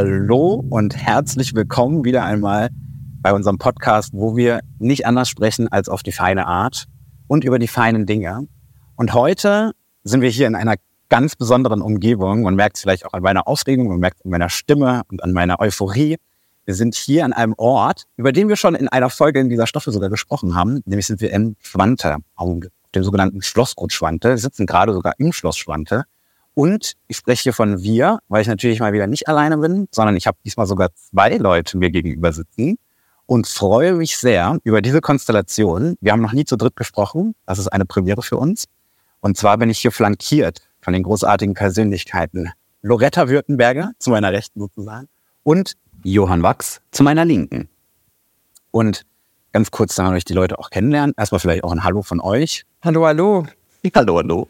[0.00, 2.68] Hallo und herzlich willkommen wieder einmal
[3.20, 6.84] bei unserem Podcast, wo wir nicht anders sprechen als auf die feine Art
[7.26, 8.46] und über die feinen Dinge.
[8.94, 9.72] Und heute
[10.04, 10.76] sind wir hier in einer
[11.08, 12.42] ganz besonderen Umgebung.
[12.42, 15.24] Man merkt es vielleicht auch an meiner Aufregung, man merkt es an meiner Stimme und
[15.24, 16.16] an meiner Euphorie.
[16.64, 19.66] Wir sind hier an einem Ort, über den wir schon in einer Folge in dieser
[19.66, 20.80] Staffel sogar gesprochen haben.
[20.84, 22.60] Nämlich sind wir in Schwante, auf
[22.94, 24.28] dem sogenannten Schlossgut Schwante.
[24.28, 26.04] Wir sitzen gerade sogar im Schloss Schwante.
[26.58, 30.16] Und ich spreche hier von wir, weil ich natürlich mal wieder nicht alleine bin, sondern
[30.16, 32.80] ich habe diesmal sogar zwei Leute mir gegenüber sitzen
[33.26, 35.94] und freue mich sehr über diese Konstellation.
[36.00, 37.36] Wir haben noch nie zu dritt gesprochen.
[37.46, 38.64] Das ist eine Premiere für uns.
[39.20, 42.50] Und zwar bin ich hier flankiert von den großartigen Persönlichkeiten
[42.82, 45.06] Loretta Württemberger zu meiner Rechten sozusagen
[45.44, 47.68] und Johann Wachs zu meiner Linken.
[48.72, 49.06] Und
[49.52, 51.14] ganz kurz, damit euch die Leute auch kennenlernen.
[51.16, 52.64] Erstmal vielleicht auch ein Hallo von euch.
[52.82, 53.46] Hallo, hallo.
[53.94, 54.48] Hallo, hallo.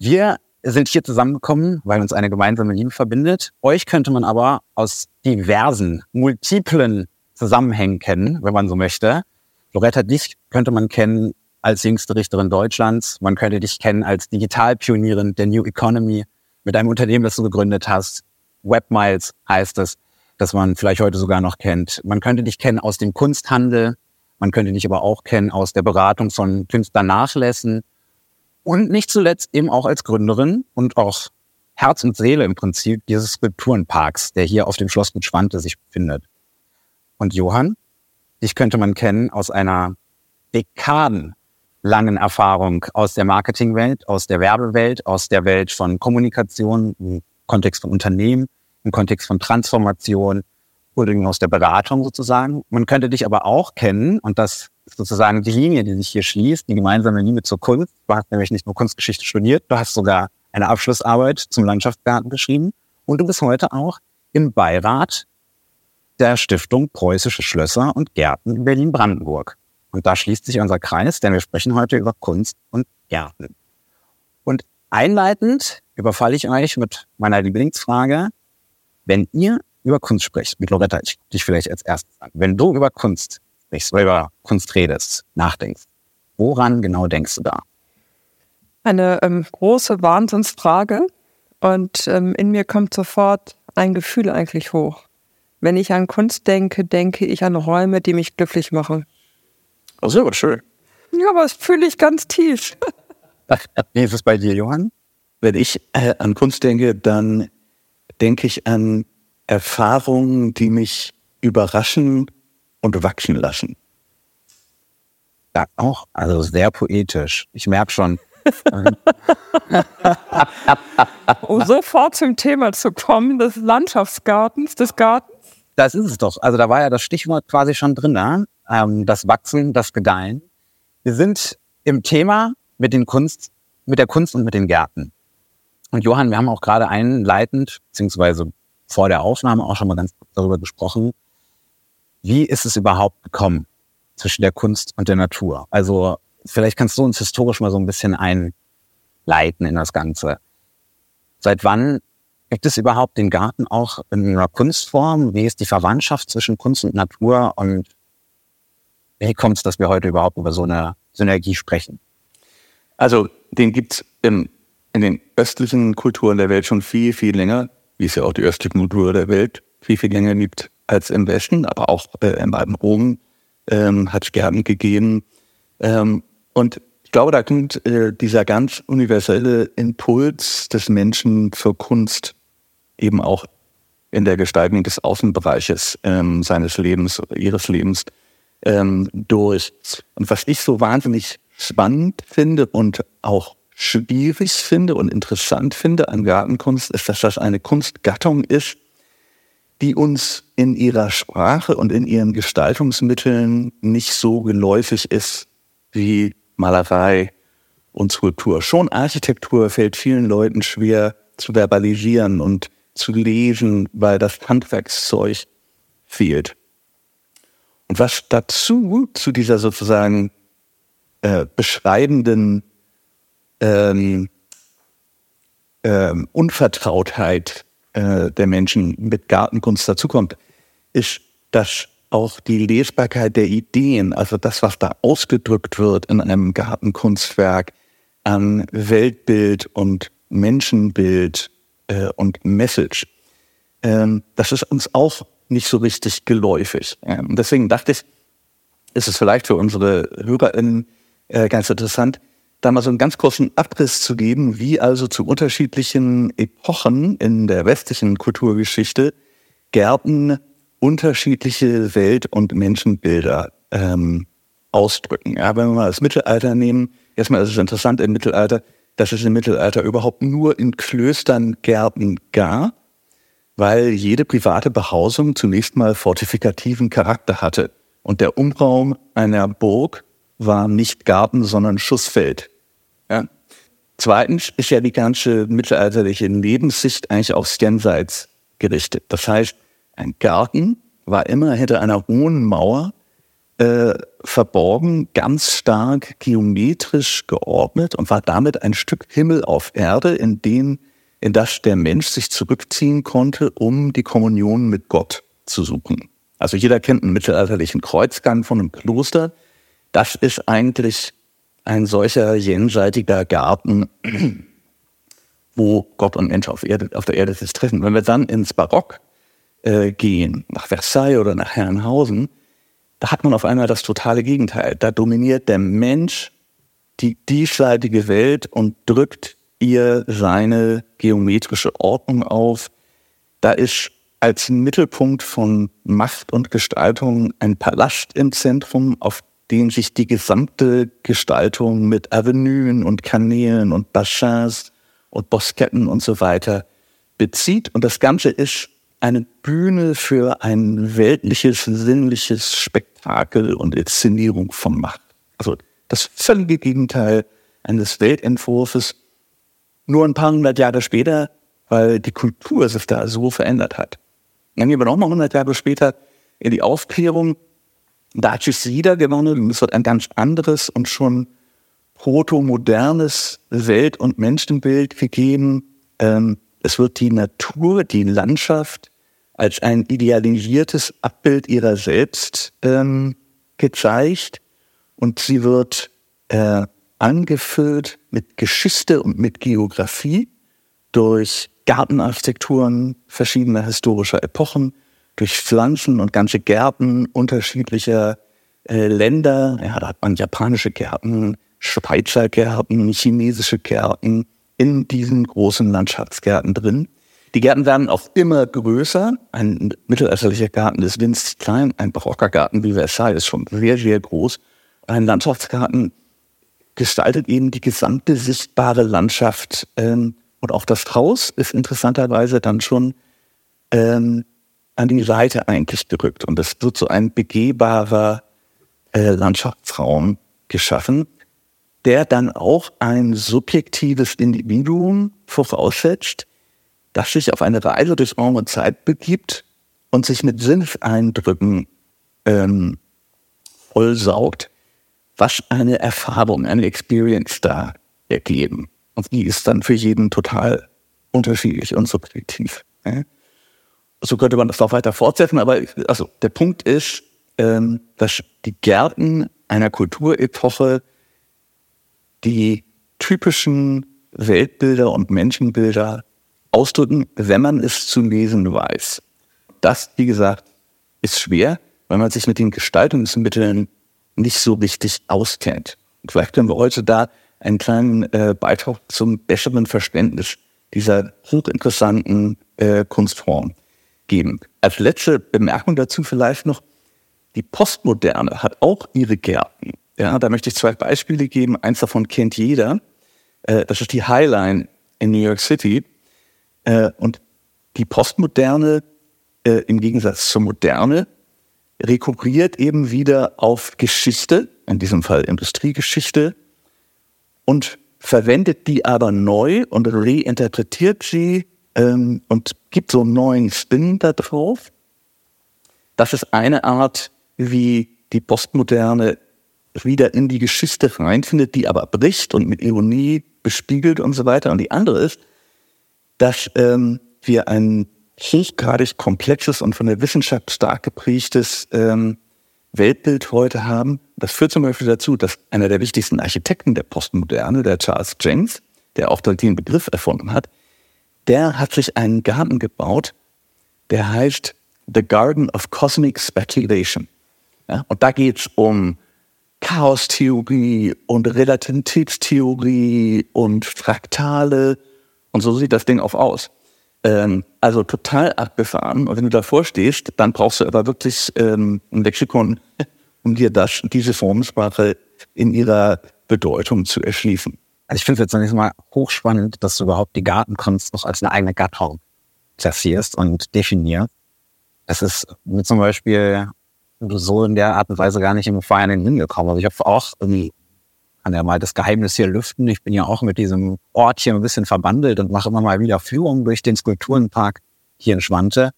[0.00, 3.52] Wir sind hier zusammengekommen, weil uns eine gemeinsame Liebe verbindet.
[3.62, 9.22] Euch könnte man aber aus diversen, multiplen Zusammenhängen kennen, wenn man so möchte.
[9.72, 13.20] Loretta, dich könnte man kennen als jüngste Richterin Deutschlands.
[13.20, 16.24] Man könnte dich kennen als Digitalpionierin der New Economy
[16.64, 18.22] mit einem Unternehmen, das du gegründet hast.
[18.62, 19.94] Webmiles heißt es,
[20.36, 22.00] das man vielleicht heute sogar noch kennt.
[22.04, 23.96] Man könnte dich kennen aus dem Kunsthandel.
[24.38, 27.82] Man könnte dich aber auch kennen aus der Beratung von Künstlernachlässen
[28.68, 31.28] und nicht zuletzt eben auch als Gründerin und auch
[31.72, 35.78] Herz und Seele im Prinzip dieses Skulpturenparks, der hier auf dem Schloss mit Schwante sich
[35.78, 36.24] befindet.
[37.16, 37.76] Und Johann,
[38.42, 39.94] dich könnte man kennen aus einer
[40.54, 47.80] dekadenlangen Erfahrung aus der Marketingwelt, aus der Werbewelt, aus der Welt von Kommunikation, im Kontext
[47.80, 48.48] von Unternehmen,
[48.84, 50.42] im Kontext von Transformation
[50.94, 52.64] oder aus der Beratung sozusagen.
[52.68, 56.68] Man könnte dich aber auch kennen, und das sozusagen die Linie, die sich hier schließt,
[56.68, 57.92] die gemeinsame Linie zur Kunst.
[58.06, 62.72] Du hast nämlich nicht nur Kunstgeschichte studiert, du hast sogar eine Abschlussarbeit zum Landschaftsgarten geschrieben
[63.06, 63.98] und du bist heute auch
[64.32, 65.26] im Beirat
[66.18, 69.56] der Stiftung Preußische Schlösser und Gärten in Berlin-Brandenburg.
[69.90, 73.54] Und da schließt sich unser Kreis, denn wir sprechen heute über Kunst und Gärten.
[74.44, 78.28] Und einleitend überfalle ich euch mit meiner Lieblingsfrage.
[79.04, 82.30] Wenn ihr über Kunst sprecht, mit Loretta, ich dich vielleicht als erstes an.
[82.34, 83.40] Wenn du über Kunst
[83.92, 85.84] über Kunst redest, nachdenkst,
[86.36, 87.60] woran genau denkst du da?
[88.84, 91.06] Eine ähm, große Wahnsinnsfrage
[91.60, 95.04] und ähm, in mir kommt sofort ein Gefühl eigentlich hoch.
[95.60, 99.06] Wenn ich an Kunst denke, denke ich an Räume, die mich glücklich machen.
[100.00, 100.62] Oh, sehr schön.
[101.12, 102.76] Ja, aber das fühle ich ganz tief.
[103.92, 104.92] Wie ist es bei dir, Johann?
[105.40, 107.48] Wenn ich äh, an Kunst denke, dann
[108.20, 109.04] denke ich an
[109.46, 112.30] Erfahrungen, die mich überraschen
[112.80, 113.76] und wachsen lassen.
[115.56, 117.46] Ja, auch, also sehr poetisch.
[117.52, 118.18] Ich merke schon.
[121.42, 125.36] um sofort zum Thema zu kommen, des Landschaftsgartens, des Gartens.
[125.76, 126.38] Das ist es doch.
[126.40, 128.46] Also da war ja das Stichwort quasi schon drin, ne?
[128.68, 130.42] ähm, das Wachsen, das Gedeihen.
[131.02, 133.50] Wir sind im Thema mit den Kunst,
[133.86, 135.12] mit der Kunst und mit den Gärten.
[135.90, 138.52] Und Johann, wir haben auch gerade einleitend, beziehungsweise
[138.86, 141.12] vor der Aufnahme auch schon mal ganz darüber gesprochen,
[142.22, 143.66] wie ist es überhaupt gekommen
[144.16, 145.66] zwischen der Kunst und der Natur?
[145.70, 150.38] Also vielleicht kannst du uns historisch mal so ein bisschen einleiten in das Ganze.
[151.38, 152.00] Seit wann
[152.50, 155.34] gibt es überhaupt den Garten auch in einer Kunstform?
[155.34, 157.52] Wie ist die Verwandtschaft zwischen Kunst und Natur?
[157.56, 157.88] Und
[159.20, 162.00] wie kommt es, dass wir heute überhaupt über so eine Synergie sprechen?
[162.96, 164.48] Also den gibt's im,
[164.92, 168.42] in den östlichen Kulturen der Welt schon viel, viel länger, wie es ja auch die
[168.42, 172.74] östliche Kultur der Welt viel, viel länger gibt als im Westen, aber auch äh, alten
[172.74, 173.18] Rom
[173.70, 175.22] ähm, hat es Gärten gegeben.
[175.80, 176.22] Ähm,
[176.54, 182.34] und ich glaube, da kommt äh, dieser ganz universelle Impuls des Menschen für Kunst
[182.98, 183.44] eben auch
[184.10, 188.04] in der Gestaltung des Außenbereiches ähm, seines Lebens oder ihres Lebens
[188.62, 189.72] ähm, durch.
[190.14, 196.24] Und was ich so wahnsinnig spannend finde und auch schwierig finde und interessant finde an
[196.24, 198.76] Gartenkunst, ist, dass das eine Kunstgattung ist,
[199.80, 205.48] die uns in ihrer Sprache und in ihren Gestaltungsmitteln nicht so geläufig ist
[205.92, 207.32] wie Malerei
[207.92, 208.60] und Skulptur.
[208.62, 215.44] Schon Architektur fällt vielen Leuten schwer zu verbalisieren und zu lesen, weil das Handwerkszeug
[216.06, 216.56] fehlt.
[217.86, 220.30] Und was dazu, zu dieser sozusagen
[221.22, 222.62] äh, beschreibenden
[223.60, 224.28] ähm,
[225.84, 227.64] ähm, Unvertrautheit
[227.98, 230.36] äh, der Menschen mit Gartenkunst dazukommt,
[230.92, 236.54] ist, dass auch die Lesbarkeit der Ideen, also das, was da ausgedrückt wird in einem
[236.54, 237.72] Gartenkunstwerk
[238.22, 241.50] an Weltbild und Menschenbild
[241.88, 243.08] äh, und Message,
[243.82, 246.98] ähm, das ist uns auch nicht so richtig geläufig.
[247.00, 248.04] Und deswegen dachte ich,
[248.94, 250.86] ist es vielleicht für unsere HörerInnen
[251.26, 252.20] äh, ganz interessant,
[252.60, 257.46] da mal so einen ganz kurzen Abriss zu geben, wie also zu unterschiedlichen Epochen in
[257.46, 259.14] der westlichen Kulturgeschichte
[259.70, 260.38] Gärten
[260.80, 264.26] unterschiedliche Welt- und Menschenbilder ähm,
[264.72, 265.36] ausdrücken.
[265.36, 268.62] Ja, wenn wir mal das Mittelalter nehmen, erstmal ist es interessant im Mittelalter,
[268.96, 272.74] dass es im Mittelalter überhaupt nur in Klöstern Gärten gab,
[273.56, 277.70] weil jede private Behausung zunächst mal fortifikativen Charakter hatte.
[278.02, 280.04] Und der Umraum einer Burg
[280.38, 282.50] war nicht Garten, sondern Schussfeld.
[283.10, 283.24] Ja.
[283.96, 289.04] Zweitens ist ja die ganze mittelalterliche Lebenssicht eigentlich aufs Jenseits gerichtet.
[289.08, 289.56] Das heißt,
[289.96, 292.92] ein Garten war immer hinter einer hohen Mauer
[293.58, 300.40] äh, verborgen, ganz stark geometrisch geordnet und war damit ein Stück Himmel auf Erde, in
[300.40, 300.78] den
[301.20, 306.08] in das der Mensch sich zurückziehen konnte, um die Kommunion mit Gott zu suchen.
[306.38, 309.32] Also jeder kennt einen mittelalterlichen Kreuzgang von einem Kloster.
[309.92, 311.12] Das ist eigentlich
[311.64, 313.88] ein solcher jenseitiger Garten,
[315.54, 317.82] wo Gott und Mensch auf, Erde, auf der Erde sich treffen.
[317.82, 319.00] Wenn wir dann ins Barock
[319.62, 322.28] äh, gehen, nach Versailles oder nach Herrenhausen,
[323.00, 324.76] da hat man auf einmal das totale Gegenteil.
[324.76, 326.32] Da dominiert der Mensch
[327.00, 332.70] die diesseitige Welt und drückt ihr seine geometrische Ordnung auf.
[333.40, 339.94] Da ist als Mittelpunkt von Macht und Gestaltung ein Palast im Zentrum, auf den sich
[339.94, 344.72] die gesamte Gestaltung mit Avenuen und Kanälen und Bassins
[345.10, 346.66] und Bosketten und so weiter
[347.16, 347.74] bezieht.
[347.74, 348.68] Und das Ganze ist
[349.00, 355.00] eine Bühne für ein weltliches, sinnliches Spektakel und Inszenierung von Macht.
[355.38, 355.56] Also
[355.88, 357.24] das völlige Gegenteil
[357.62, 358.96] eines Weltentwurfs,
[359.86, 361.30] nur ein paar hundert Jahre später,
[361.68, 363.98] weil die Kultur sich da so verändert hat.
[364.56, 365.94] Dann gehen wir nochmal hundert Jahre später
[366.38, 367.36] in die Aufklärung.
[368.14, 371.28] Da hat sich wieder gewonnen und es wird ein ganz anderes und schon
[371.94, 375.80] protomodernes Welt- und Menschenbild gegeben.
[375.98, 378.90] Ähm, es wird die Natur, die Landschaft
[379.34, 383.16] als ein idealisiertes Abbild ihrer selbst ähm,
[383.56, 384.40] gezeigt
[384.96, 385.90] und sie wird
[386.28, 386.66] äh,
[386.98, 390.28] angefüllt mit Geschichte und mit Geografie
[390.92, 394.74] durch Gartenarchitekturen verschiedener historischer Epochen,
[395.18, 398.18] durch Pflanzen und ganze Gärten unterschiedlicher
[398.68, 399.58] äh, Länder.
[399.62, 404.26] Ja, da hat man japanische Gärten, Schweizer Gärten, chinesische Gärten,
[404.56, 406.88] in diesen großen Landschaftsgärten drin.
[407.34, 409.12] Die Gärten werden auch immer größer.
[409.32, 411.74] Ein mittelalterlicher Garten ist winzig klein.
[411.76, 414.38] Ein barocker Garten wie Versailles ist schon sehr, sehr groß.
[414.86, 415.92] Ein Landschaftsgarten
[416.74, 419.68] gestaltet eben die gesamte sichtbare Landschaft.
[419.76, 422.94] Ähm, und auch das Haus ist interessanterweise dann schon
[423.72, 424.24] ähm,
[424.78, 426.24] an die Seite eigentlich gerückt.
[426.24, 428.22] Und es wird so ein begehbarer
[428.92, 431.06] äh, Landschaftsraum geschaffen
[431.84, 436.26] der dann auch ein subjektives Individuum voraussetzt,
[436.92, 439.44] das sich auf eine Reise durch Raum und Zeit begibt
[439.90, 441.66] und sich mit Sinneseindrücken
[442.24, 442.78] ähm,
[443.72, 444.50] vollsaugt,
[445.16, 447.74] was eine Erfahrung, eine Experience da
[448.08, 448.68] ergeben.
[448.94, 450.68] Und die ist dann für jeden total
[451.12, 452.64] unterschiedlich und subjektiv.
[452.84, 453.02] Ja?
[454.02, 457.02] So könnte man das auch weiter fortsetzen, aber also der Punkt ist,
[457.36, 460.82] ähm, dass die Gärten einer Kulturepoche
[462.24, 462.64] die
[462.98, 466.04] typischen Weltbilder und Menschenbilder
[466.50, 469.02] ausdrücken, wenn man es zu lesen weiß.
[469.60, 470.44] Das, wie gesagt,
[471.02, 473.68] ist schwer, weil man sich mit den Gestaltungsmitteln
[474.16, 475.78] nicht so richtig auskennt.
[476.02, 477.08] Und vielleicht können wir heute da
[477.40, 480.36] einen kleinen äh, Beitrag zum besseren Verständnis
[480.74, 483.54] dieser hochinteressanten äh, Kunstform
[484.08, 484.40] geben.
[484.60, 486.62] Als letzte Bemerkung dazu vielleicht noch,
[487.36, 489.72] die Postmoderne hat auch ihre Gärten.
[489.98, 491.56] Ja, da möchte ich zwei Beispiele geben.
[491.56, 492.80] Eins davon kennt jeder.
[493.42, 495.84] Äh, das ist die Highline in New York City.
[496.64, 497.20] Äh, und
[497.76, 498.82] die Postmoderne
[499.44, 501.06] äh, im Gegensatz zur Moderne
[501.82, 506.34] rekurriert eben wieder auf Geschichte, in diesem Fall Industriegeschichte,
[507.44, 511.46] und verwendet die aber neu und reinterpretiert sie
[511.78, 514.72] ähm, und gibt so einen neuen Spin da drauf.
[515.96, 519.18] Das ist eine Art, wie die Postmoderne
[519.74, 524.50] wieder in die Geschichte reinfindet, die aber bricht und mit Ironie bespiegelt und so weiter.
[524.50, 525.20] Und die andere ist,
[526.18, 527.86] dass ähm, wir ein
[528.20, 532.18] hochgradig komplexes und von der Wissenschaft stark geprägtes ähm,
[532.72, 534.00] Weltbild heute haben.
[534.16, 538.62] Das führt zum Beispiel dazu, dass einer der wichtigsten Architekten der Postmoderne, der Charles James,
[538.96, 540.48] der auch den Begriff erfunden hat,
[541.28, 543.14] der hat sich einen Garten gebaut,
[543.90, 544.54] der heißt
[544.92, 547.08] The Garden of Cosmic Speculation.
[547.68, 548.96] Ja, und da geht es um
[549.60, 554.78] Chaostheorie und Relativitätstheorie und Fraktale.
[555.32, 556.50] Und so sieht das Ding auch aus.
[557.04, 559.06] Ähm, also total abgefahren.
[559.06, 562.60] Und wenn du davor stehst, dann brauchst du aber wirklich ähm, ein Lexikon,
[563.22, 564.96] um dir das, diese Formensprache
[565.34, 567.58] in ihrer Bedeutung zu erschließen.
[567.88, 571.22] Also ich finde es jetzt zunächst mal hochspannend, dass du überhaupt die Gartenkunst noch als
[571.22, 572.00] eine eigene Gattung
[572.58, 574.10] klassierst und definierst.
[574.86, 576.48] Das ist mir zum Beispiel
[577.00, 579.50] so in der Art und Weise gar nicht im Verein hingekommen.
[579.50, 580.52] Also ich habe auch irgendwie,
[581.22, 582.68] kann ja mal das Geheimnis hier lüften.
[582.68, 585.80] Ich bin ja auch mit diesem Ort hier ein bisschen verbandelt und mache immer mal
[585.80, 587.60] wieder Führungen durch den Skulpturenpark
[587.96, 588.70] hier in Schwante.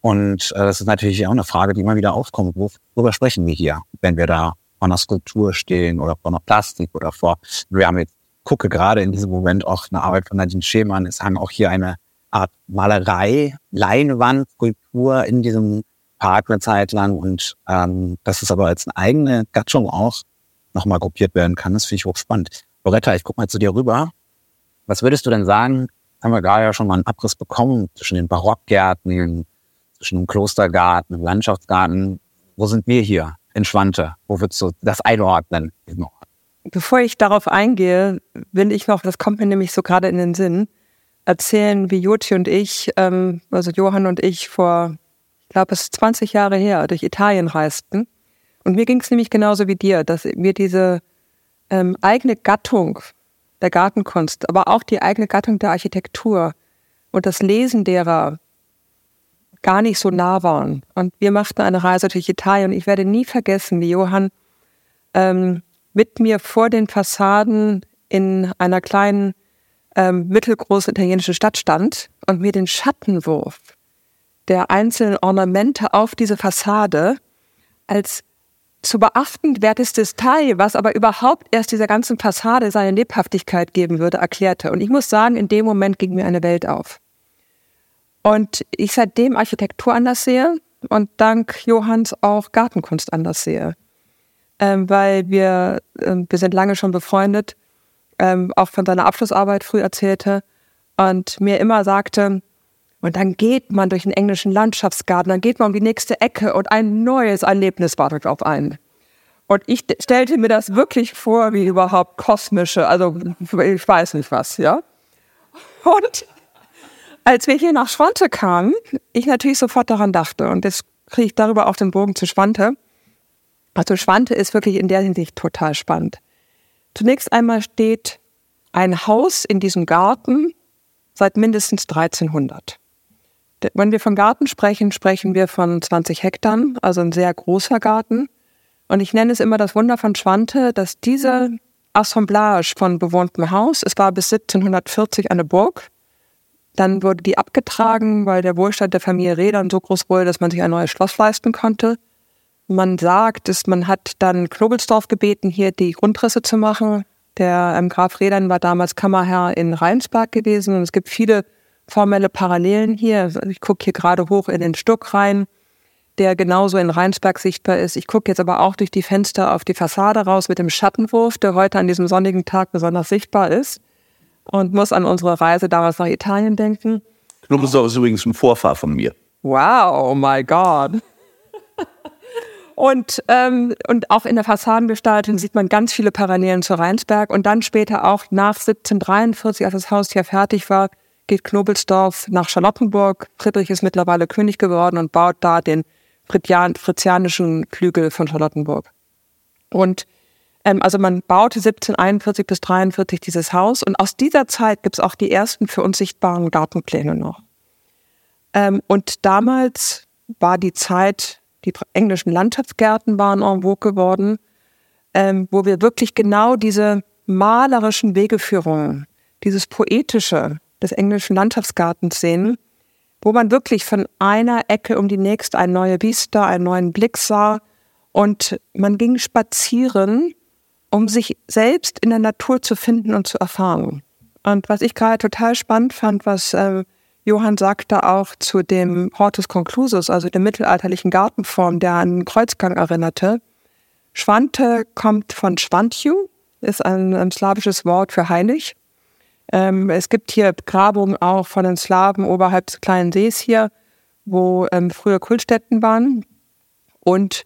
[0.00, 2.56] Und äh, das ist natürlich auch eine Frage, die immer wieder aufkommt.
[2.56, 6.90] Worüber sprechen wir hier, wenn wir da vor einer Skulptur stehen oder vor einer Plastik
[6.94, 7.36] oder vor,
[7.70, 8.14] wir haben jetzt,
[8.48, 11.04] gucke gerade in diesem Moment auch eine Arbeit von Nadine Schemann.
[11.04, 11.96] Es hang auch hier eine
[12.30, 15.82] Art Malerei, Leinwand, Skulptur in diesem
[16.18, 20.22] Park eine Zeit lang und ähm, dass es aber als eine eigene Gattung auch
[20.72, 22.62] nochmal gruppiert werden kann, das finde ich hochspannend.
[22.84, 24.12] Loretta, ich guck mal zu dir rüber.
[24.86, 25.88] Was würdest du denn sagen?
[26.22, 29.44] Haben wir gerade ja schon mal einen Abriss bekommen zwischen den Barockgärten,
[29.98, 32.18] zwischen dem Klostergarten, dem Landschaftsgarten.
[32.56, 34.14] Wo sind wir hier in Schwante?
[34.26, 35.72] Wo würdest du das einordnen?
[36.70, 38.20] Bevor ich darauf eingehe,
[38.52, 40.68] will ich noch, das kommt mir nämlich so gerade in den Sinn,
[41.24, 44.96] erzählen, wie Joti und ich, ähm, also Johann und ich vor
[45.48, 48.06] ich glaube, es ist 20 Jahre her, durch Italien reisten.
[48.64, 51.00] Und mir ging es nämlich genauso wie dir, dass mir diese
[51.70, 52.98] ähm, eigene Gattung
[53.62, 56.52] der Gartenkunst, aber auch die eigene Gattung der Architektur
[57.12, 58.38] und das Lesen derer
[59.62, 60.82] gar nicht so nah waren.
[60.94, 64.28] Und wir machten eine Reise durch Italien und ich werde nie vergessen, wie Johann
[65.14, 65.62] ähm,
[65.98, 69.34] mit mir vor den Fassaden in einer kleinen
[69.96, 73.58] ähm, mittelgroßen italienischen Stadt stand und mir den Schattenwurf
[74.46, 77.16] der einzelnen Ornamente auf diese Fassade
[77.88, 78.22] als
[78.80, 84.70] zu beachtenswertestes Teil, was aber überhaupt erst dieser ganzen Fassade seine Lebhaftigkeit geben würde, erklärte.
[84.70, 87.00] Und ich muss sagen, in dem Moment ging mir eine Welt auf.
[88.22, 90.58] Und ich seitdem Architektur anders sehe
[90.90, 93.74] und dank Johanns auch Gartenkunst anders sehe.
[94.60, 97.56] Ähm, weil wir, ähm, wir sind lange schon befreundet,
[98.18, 100.42] ähm, auch von seiner Abschlussarbeit früh erzählte
[100.96, 102.42] und mir immer sagte,
[103.00, 106.54] und dann geht man durch den englischen Landschaftsgarten, dann geht man um die nächste Ecke
[106.54, 108.78] und ein neues Erlebnis wartet auf einen.
[109.46, 114.56] Und ich stellte mir das wirklich vor, wie überhaupt kosmische, also ich weiß nicht was,
[114.56, 114.82] ja.
[115.84, 116.26] Und
[117.24, 118.74] als wir hier nach Schwante kamen,
[119.12, 122.72] ich natürlich sofort daran dachte, und jetzt kriege ich darüber auch den Bogen zu Schwante.
[123.78, 126.18] Also Schwante ist wirklich in der Hinsicht total spannend.
[126.96, 128.18] Zunächst einmal steht
[128.72, 130.52] ein Haus in diesem Garten
[131.14, 132.80] seit mindestens 1300.
[133.74, 138.28] Wenn wir von Garten sprechen, sprechen wir von 20 Hektar, also ein sehr großer Garten.
[138.88, 141.50] Und ich nenne es immer das Wunder von Schwante, dass diese
[141.92, 145.86] Assemblage von bewohntem Haus, es war bis 1740 eine Burg,
[146.74, 150.50] dann wurde die abgetragen, weil der Wohlstand der Familie Rädern so groß wurde, dass man
[150.50, 151.96] sich ein neues Schloss leisten konnte.
[152.70, 157.04] Man sagt, dass man hat dann Knobelsdorf gebeten, hier die Grundrisse zu machen.
[157.38, 161.46] Der ähm, Graf Rädern war damals Kammerherr in Rheinsberg gewesen und es gibt viele
[161.88, 163.32] formelle Parallelen hier.
[163.48, 165.46] Ich gucke hier gerade hoch in den Stuck rein,
[166.18, 167.96] der genauso in Rheinsberg sichtbar ist.
[167.96, 171.38] Ich gucke jetzt aber auch durch die Fenster auf die Fassade raus mit dem Schattenwurf,
[171.38, 173.80] der heute an diesem sonnigen Tag besonders sichtbar ist
[174.44, 177.00] und muss an unsere Reise damals nach Italien denken.
[177.46, 179.14] Knobelsdorf ist übrigens ein Vorfahr von mir.
[179.40, 181.00] Wow, oh my God.
[182.78, 187.30] Und, ähm, und auch in der Fassadengestaltung sieht man ganz viele Parallelen zu Rheinsberg.
[187.30, 190.88] Und dann später auch nach 1743, als das Haus hier fertig war,
[191.26, 193.30] geht Knobelsdorf nach Charlottenburg.
[193.36, 195.82] Friedrich ist mittlerweile König geworden und baut da den
[196.28, 198.92] fritzianischen Flügel von Charlottenburg.
[199.72, 200.06] Und
[200.64, 205.00] ähm, also man baute 1741 bis 43 dieses Haus und aus dieser Zeit gibt es
[205.00, 207.40] auch die ersten für uns sichtbaren Gartenpläne noch.
[208.52, 210.04] Ähm, und damals
[210.38, 214.38] war die Zeit, die englischen Landschaftsgärten waren en vogue geworden,
[215.14, 219.06] ähm, wo wir wirklich genau diese malerischen Wegeführungen,
[219.44, 222.56] dieses poetische, des englischen Landschaftsgartens sehen,
[223.20, 227.18] wo man wirklich von einer Ecke um die nächste eine neue Vista, einen neuen Blick
[227.18, 227.58] sah
[228.12, 230.34] und man ging spazieren,
[230.90, 234.02] um sich selbst in der Natur zu finden und zu erfahren.
[234.44, 236.84] Und was ich gerade total spannend fand, was äh,
[237.28, 243.40] Johann sagte auch zu dem Hortus Conclusus, also der mittelalterlichen Gartenform, der an Kreuzgang erinnerte.
[244.12, 246.28] Schwante kommt von Schwantju,
[246.60, 248.74] ist ein, ein slawisches Wort für heilig.
[249.52, 253.70] Ähm, es gibt hier Grabungen auch von den Slawen oberhalb des kleinen Sees hier,
[254.24, 256.24] wo ähm, früher Kultstätten waren.
[257.00, 257.44] Und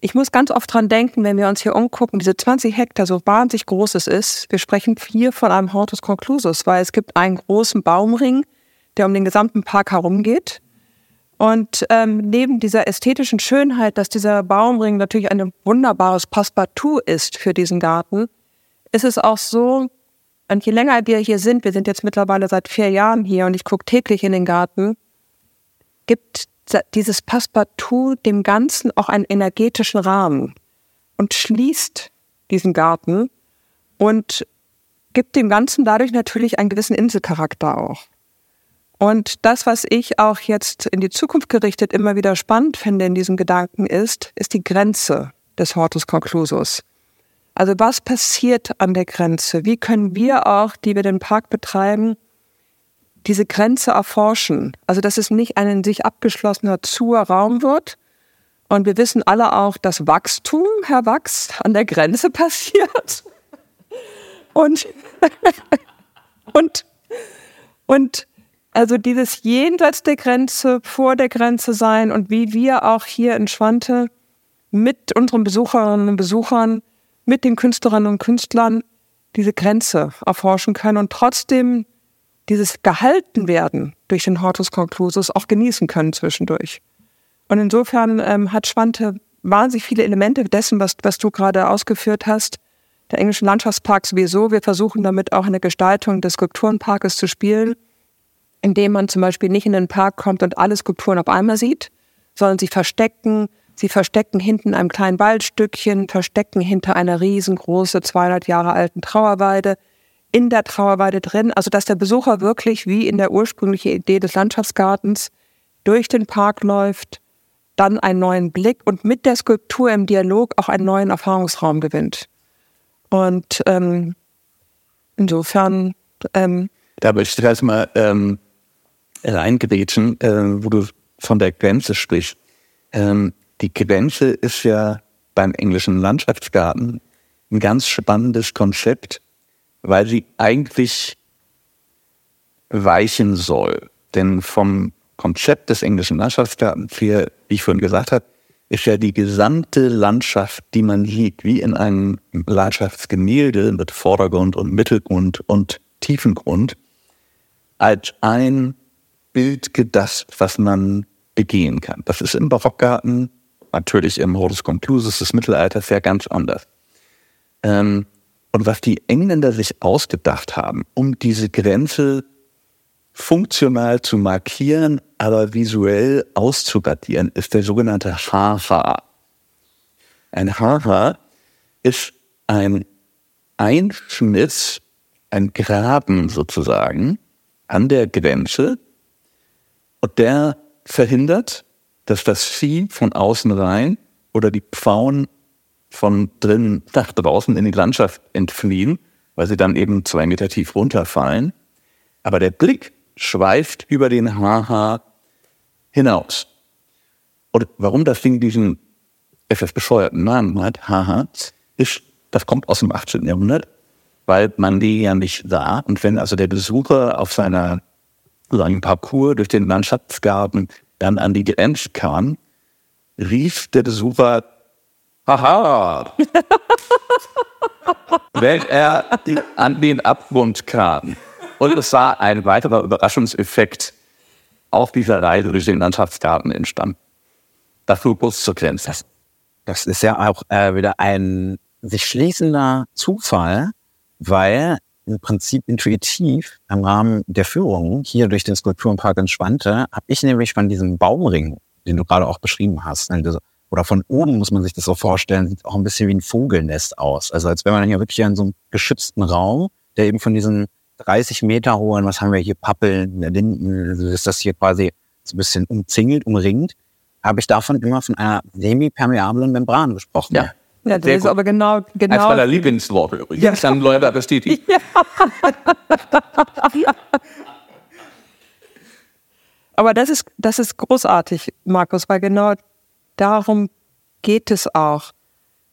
[0.00, 3.20] ich muss ganz oft dran denken, wenn wir uns hier umgucken, diese 20 Hektar, so
[3.24, 4.46] wahnsinnig groß es ist.
[4.50, 8.44] Wir sprechen hier von einem Hortus conclusus, weil es gibt einen großen Baumring,
[8.96, 10.60] der um den gesamten Park herumgeht.
[11.38, 17.52] Und ähm, neben dieser ästhetischen Schönheit, dass dieser Baumring natürlich ein wunderbares Passepartout ist für
[17.52, 18.26] diesen Garten,
[18.92, 19.88] ist es auch so,
[20.48, 23.54] und je länger wir hier sind, wir sind jetzt mittlerweile seit vier Jahren hier und
[23.54, 24.96] ich gucke täglich in den Garten,
[26.06, 26.48] gibt
[26.94, 30.54] dieses Passepartout dem Ganzen auch einen energetischen Rahmen
[31.16, 32.10] und schließt
[32.50, 33.30] diesen Garten
[33.98, 34.46] und
[35.12, 38.04] gibt dem Ganzen dadurch natürlich einen gewissen Inselcharakter auch.
[39.02, 43.16] Und das, was ich auch jetzt in die Zukunft gerichtet immer wieder spannend finde in
[43.16, 46.84] diesem Gedanken ist, ist die Grenze des Hortus conclusus.
[47.56, 49.64] Also was passiert an der Grenze?
[49.64, 52.16] Wie können wir auch, die wir den Park betreiben,
[53.26, 54.76] diese Grenze erforschen?
[54.86, 56.78] Also dass es nicht ein in sich abgeschlossener
[57.28, 57.98] Raum wird.
[58.68, 63.24] Und wir wissen alle auch, dass Wachstum, Herr Wachs, an der Grenze passiert.
[64.52, 64.86] Und,
[66.52, 66.86] und,
[67.86, 68.28] und
[68.72, 73.46] also dieses jenseits der Grenze, vor der Grenze sein und wie wir auch hier in
[73.46, 74.08] Schwante
[74.70, 76.82] mit unseren Besucherinnen und Besuchern
[77.24, 78.82] mit den Künstlerinnen und Künstlern
[79.36, 81.86] diese Grenze erforschen können und trotzdem
[82.48, 86.80] dieses Gehaltenwerden durch den Hortus Conclusus auch genießen können zwischendurch.
[87.48, 92.58] Und insofern ähm, hat Schwante wahnsinnig viele Elemente dessen, was, was du gerade ausgeführt hast.
[93.10, 94.50] Der englische Landschaftspark sowieso.
[94.50, 97.74] Wir versuchen damit auch eine Gestaltung des Skulpturenparkes zu spielen,
[98.62, 101.90] indem man zum Beispiel nicht in den Park kommt und alle Skulpturen auf einmal sieht,
[102.34, 108.72] sondern sie verstecken, Sie verstecken hinten einem kleinen Waldstückchen, verstecken hinter einer riesengroßen, 200 Jahre
[108.72, 109.76] alten Trauerweide,
[110.30, 114.34] in der Trauerweide drin, also dass der Besucher wirklich wie in der ursprünglichen Idee des
[114.34, 115.28] Landschaftsgartens
[115.84, 117.20] durch den Park läuft,
[117.76, 122.28] dann einen neuen Blick und mit der Skulptur im Dialog auch einen neuen Erfahrungsraum gewinnt.
[123.10, 124.14] Und ähm,
[125.16, 125.94] insofern.
[126.32, 126.70] Ähm,
[127.00, 128.38] da möchte ich erstmal ähm,
[129.24, 130.86] reingrätschen, äh, wo du
[131.18, 132.36] von der Grenze sprichst.
[132.92, 135.00] Ähm, die Grenze ist ja
[135.34, 137.00] beim englischen Landschaftsgarten
[137.50, 139.20] ein ganz spannendes Konzept,
[139.82, 141.16] weil sie eigentlich
[142.70, 143.90] weichen soll.
[144.14, 148.24] Denn vom Konzept des englischen Landschaftsgartens hier, wie ich vorhin gesagt habe,
[148.68, 154.72] ist ja die gesamte Landschaft, die man sieht, wie in einem Landschaftsgemälde mit Vordergrund und
[154.72, 156.76] Mittelgrund und Tiefengrund,
[157.76, 158.74] als ein
[159.32, 162.02] Bild gedacht, was man begehen kann.
[162.04, 163.30] Das ist im Barockgarten
[163.72, 166.68] natürlich im Hortus Conclusus des Mittelalters ja ganz anders.
[167.62, 168.06] Ähm,
[168.52, 172.24] und was die Engländer sich ausgedacht haben, um diese Grenze
[173.12, 179.02] funktional zu markieren, aber visuell auszuradieren, ist der sogenannte Haha.
[180.32, 181.18] Ein Haha
[181.82, 182.12] ist
[182.46, 182.84] ein
[183.56, 184.80] Einschnitt,
[185.30, 187.18] ein Graben sozusagen
[187.68, 188.78] an der Grenze
[190.02, 191.64] und der verhindert,
[192.04, 193.96] dass das Vieh von außen rein
[194.34, 195.28] oder die Pfauen
[195.88, 198.98] von drinnen nach draußen in die Landschaft entfliehen,
[199.36, 201.52] weil sie dann eben zwei Meter tief runterfallen.
[202.22, 205.02] Aber der Blick schweift über den Haha
[205.90, 206.48] hinaus.
[207.52, 208.78] Und warum das Ding diesen
[209.48, 211.28] etwas bescheuerten Namen hat, Haha,
[211.76, 213.24] ist, das kommt aus dem 18.
[213.24, 213.68] Jahrhundert,
[214.26, 215.80] weil man die ja nicht sah.
[215.80, 217.82] Und wenn also der Besucher auf seiner
[218.52, 222.38] seinem Parcours durch den Landschaftsgarten dann an die Grenze kam,
[223.18, 224.44] rief der Besucher,
[225.26, 226.12] haha,
[228.34, 229.18] wenn er
[229.56, 231.16] an den Abgrund kam.
[231.58, 233.94] Und es war ein weiterer Überraschungseffekt
[234.70, 236.96] auf dieser Reise durch den Landschaftsgarten entstanden.
[237.86, 238.88] Das nur kurz zur Grenze.
[238.88, 239.04] Das,
[239.64, 243.70] das ist ja auch äh, wieder ein sich schließender Zufall,
[244.18, 244.78] weil
[245.12, 250.52] im Prinzip intuitiv im Rahmen der Führung hier durch den Skulpturenpark Schwante habe ich nämlich
[250.52, 253.38] von diesem Baumring, den du gerade auch beschrieben hast, ne,
[253.70, 256.20] oder von oben muss man sich das so vorstellen, sieht auch ein bisschen wie ein
[256.20, 257.30] Vogelnest aus.
[257.32, 260.66] Also als wenn man hier wirklich in so einem geschützten Raum, der eben von diesen
[260.98, 264.92] 30 Meter hohen, was haben wir hier, Pappeln, Linden, also ist das hier quasi
[265.24, 266.74] so ein bisschen umzingelt, umringt,
[267.22, 270.34] habe ich davon immer von einer semi-permeablen Membran gesprochen.
[270.34, 270.52] Ja.
[270.84, 271.30] Ja, das Sehr ist gut.
[271.30, 272.14] aber genau, genau.
[272.14, 273.44] Eines meiner Lieblingsworte übrigens.
[273.44, 273.52] Ja.
[273.70, 274.62] Dann Leute bestätigt.
[276.74, 276.94] Ja.
[279.76, 282.54] aber das ist, das ist großartig, Markus, weil genau
[283.16, 283.68] darum
[284.22, 285.12] geht es auch.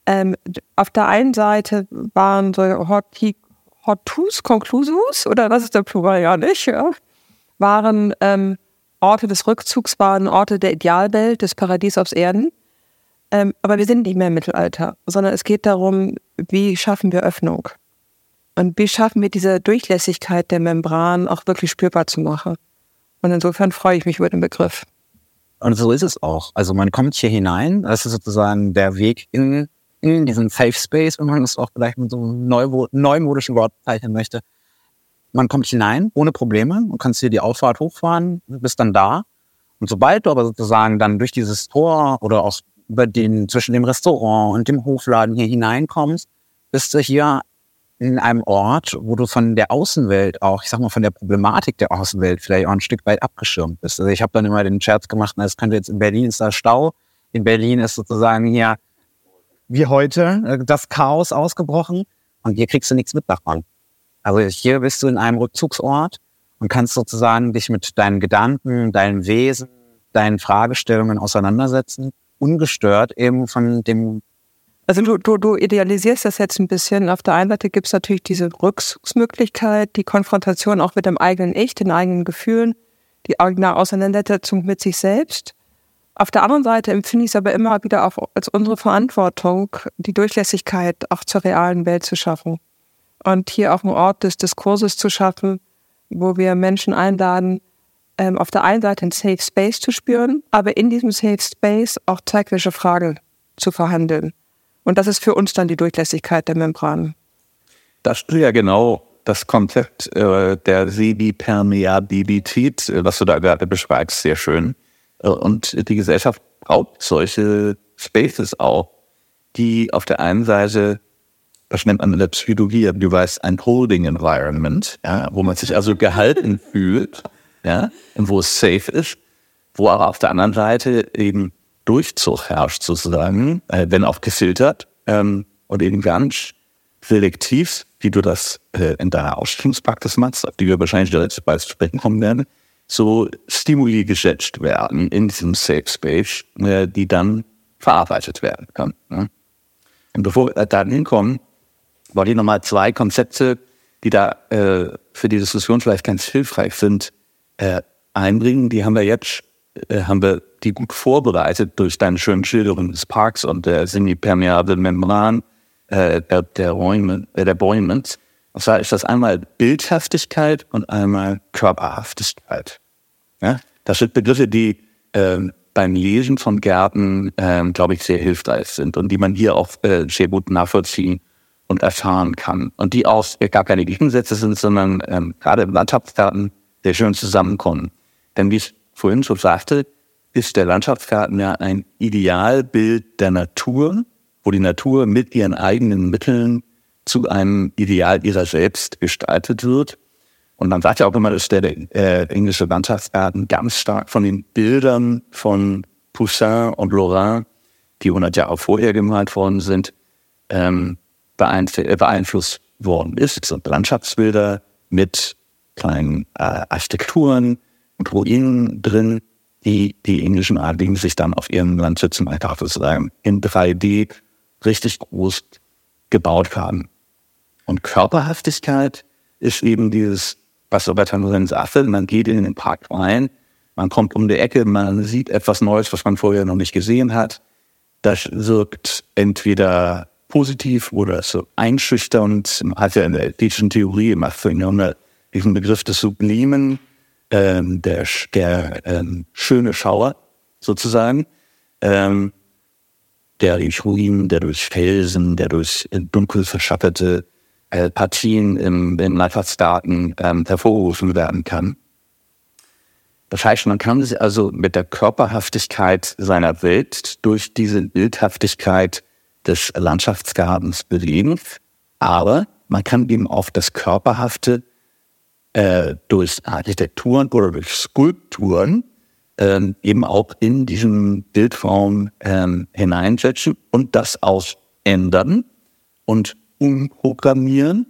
[0.06, 0.36] Ähm,
[0.76, 3.36] auf der einen Seite waren so Horti,
[3.86, 6.91] Hortus conclusus, oder was ist der Plural ja nicht, ja,
[7.58, 8.58] waren ähm,
[9.00, 12.52] Orte des Rückzugs waren Orte der Idealwelt, des Paradies aufs Erden.
[13.31, 17.21] Ähm, aber wir sind nicht mehr im Mittelalter, sondern es geht darum, wie schaffen wir
[17.21, 17.69] Öffnung?
[18.55, 22.55] Und wie schaffen wir diese Durchlässigkeit der Membran auch wirklich spürbar zu machen?
[23.21, 24.83] Und insofern freue ich mich über den Begriff.
[25.59, 26.51] Und so ist es auch.
[26.55, 29.67] Also man kommt hier hinein, das ist sozusagen der Weg in,
[30.01, 34.13] in diesen Safe Space, wenn man es auch vielleicht mit so einem neumodischen Wort bezeichnen
[34.13, 34.39] möchte.
[35.33, 39.23] Man kommt hinein ohne Probleme und kannst hier die Auffahrt hochfahren, bist dann da.
[39.79, 42.59] Und sobald du aber sozusagen dann durch dieses Tor oder auch
[42.89, 46.28] über den, zwischen dem Restaurant und dem Hofladen hier hineinkommst,
[46.71, 47.41] bist du hier
[47.99, 51.78] in einem Ort, wo du von der Außenwelt auch, ich sag mal, von der Problematik
[51.78, 53.99] der Außenwelt vielleicht auch ein Stück weit abgeschirmt bist.
[53.99, 56.39] Also ich habe dann immer den Scherz gemacht, na, es könnte jetzt in Berlin ist
[56.39, 56.93] da Stau,
[57.34, 58.75] in Berlin ist sozusagen hier
[59.67, 62.06] wie heute äh, das Chaos ausgebrochen
[62.43, 63.65] und hier kriegst du nichts mit davon.
[64.23, 66.17] Also hier bist du in einem Rückzugsort
[66.60, 69.67] und kannst sozusagen dich mit deinen Gedanken, deinem Wesen,
[70.13, 74.21] deinen Fragestellungen auseinandersetzen, ungestört eben von dem
[74.89, 77.10] also du, du, du idealisierst das jetzt ein bisschen.
[77.10, 81.56] Auf der einen Seite gibt es natürlich diese Rückzugsmöglichkeit, die Konfrontation auch mit dem eigenen
[81.56, 82.73] Ich, den eigenen Gefühlen,
[83.28, 85.54] die eigene Auseinandersetzung mit sich selbst.
[86.15, 90.12] Auf der anderen Seite empfinde ich es aber immer wieder auch als unsere Verantwortung, die
[90.12, 92.60] Durchlässigkeit auch zur realen Welt zu schaffen.
[93.23, 95.60] Und hier auch einen Ort des Diskurses zu schaffen,
[96.10, 97.62] wo wir Menschen einladen,
[98.19, 101.99] ähm, auf der einen Seite einen Safe Space zu spüren, aber in diesem Safe Space
[102.05, 103.19] auch zeitliche Fragen
[103.58, 104.34] zu verhandeln.
[104.84, 107.15] Und das ist für uns dann die Durchlässigkeit der Membran.
[108.03, 114.21] Das ist ja genau das Konzept äh, der Semipermeabilität, äh, was du da gerade beschreibst,
[114.21, 114.75] sehr schön.
[115.19, 118.89] Äh, und die Gesellschaft braucht solche Spaces auch,
[119.55, 120.99] die auf der einen Seite,
[121.69, 125.75] das nennt man in der Psychologie, du weißt, ein Holding Environment, ja, wo man sich
[125.75, 127.23] also gehalten fühlt,
[127.63, 129.17] ja, wo es safe ist,
[129.74, 131.54] wo aber auf der anderen Seite eben
[131.86, 136.52] Durchzug herrscht sozusagen, äh, wenn auch gefiltert ähm, und eben ganz
[137.04, 141.62] selektiv, wie du das äh, in deiner Ausstellungspraxis machst, auf die wir wahrscheinlich jetzt bald
[141.62, 142.45] zu sprechen kommen werden,
[142.88, 147.45] so Stimuli gesetzt werden in diesem Safe Space, äh, die dann
[147.78, 148.93] verarbeitet werden können.
[149.10, 149.30] Ne?
[150.15, 151.39] Und bevor wir da hinkommen,
[152.13, 153.58] wollte ich nochmal zwei Konzepte,
[154.04, 157.13] die da äh, für die Diskussion vielleicht ganz hilfreich sind,
[157.60, 157.82] äh,
[158.13, 158.69] einbringen.
[158.69, 159.43] Die haben wir jetzt
[159.88, 164.80] äh, haben wir die gut vorbereitet durch deine schönen Schilderungen des Parks und der semipermeablen
[164.80, 165.43] Membran
[165.88, 167.93] äh, der, der Räume, äh, der Bäume.
[167.93, 168.17] Und
[168.58, 172.80] zwar ist das einmal Bildhaftigkeit und einmal Körperhaftigkeit.
[173.41, 173.60] Ja?
[173.86, 174.80] Das sind Begriffe, die
[175.13, 175.39] äh,
[175.74, 179.69] beim Lesen von Gärten, äh, glaube ich, sehr hilfreich sind und die man hier auch
[179.84, 181.22] äh, sehr gut nachvollziehen
[181.67, 182.72] und erfahren kann.
[182.76, 186.52] Und die auch gar keine Gegensätze sind, sondern ähm, gerade im Landschaftsgarten
[186.83, 187.91] sehr schön zusammenkommen.
[188.37, 189.85] Denn wie es vorhin schon sagte,
[190.33, 194.03] ist der Landschaftsgarten ja ein Idealbild der Natur,
[194.43, 196.63] wo die Natur mit ihren eigenen Mitteln
[197.05, 199.97] zu einem Ideal ihrer selbst gestaltet wird.
[200.55, 204.43] Und man sagt ja auch immer, dass der äh, englische Landschaftsgarten ganz stark von den
[204.43, 207.45] Bildern von Poussin und Lorrain,
[208.01, 209.93] die 100 Jahre vorher gemalt worden sind,
[210.49, 210.97] ähm,
[211.37, 213.41] beeinflusst worden ist.
[213.41, 215.37] Das sind Landschaftsbilder mit
[215.79, 217.57] kleinen äh, Architekturen,
[217.99, 219.21] und Ruinen drin,
[219.65, 224.09] die die englischen Adligen sich dann auf ihren Landschaften einfach sozusagen in 3D
[224.65, 225.43] richtig groß
[226.09, 226.89] gebaut haben.
[227.65, 229.05] Und Körperhaftigkeit
[229.39, 230.37] ist eben dieses,
[230.71, 233.29] was Robert Hansen sagte, man geht in den Park rein,
[233.75, 237.13] man kommt um die Ecke, man sieht etwas Neues, was man vorher noch nicht gesehen
[237.13, 237.41] hat.
[238.01, 242.61] Das wirkt entweder positiv oder so einschüchternd.
[242.63, 244.59] Man hat ja in der ethischen Theorie im 18.
[244.59, 244.97] Jahrhundert
[245.33, 246.79] diesen Begriff des Sublimen,
[247.31, 250.15] ähm, der, der ähm, schöne Schauer
[250.59, 251.25] sozusagen,
[251.81, 252.33] ähm,
[253.41, 257.25] der durch Ruinen, der durch Felsen, der durch dunkel verschattete
[257.69, 261.77] äh, Partien im, im Landschaftsdaten ähm, hervorgerufen werden kann.
[263.29, 269.03] Das heißt, man kann sich also mit der Körperhaftigkeit seiner Welt durch diese Bildhaftigkeit
[269.45, 271.39] des Landschaftsgartens bewegen,
[271.99, 274.63] aber man kann eben auch das Körperhafte
[275.53, 278.83] äh, durch Architekturen oder durch Skulpturen
[279.38, 284.45] ähm, eben auch in diesen Bildraum ähm, hineinsetzen und das auch
[284.83, 285.45] ändern
[286.05, 287.88] und umprogrammieren.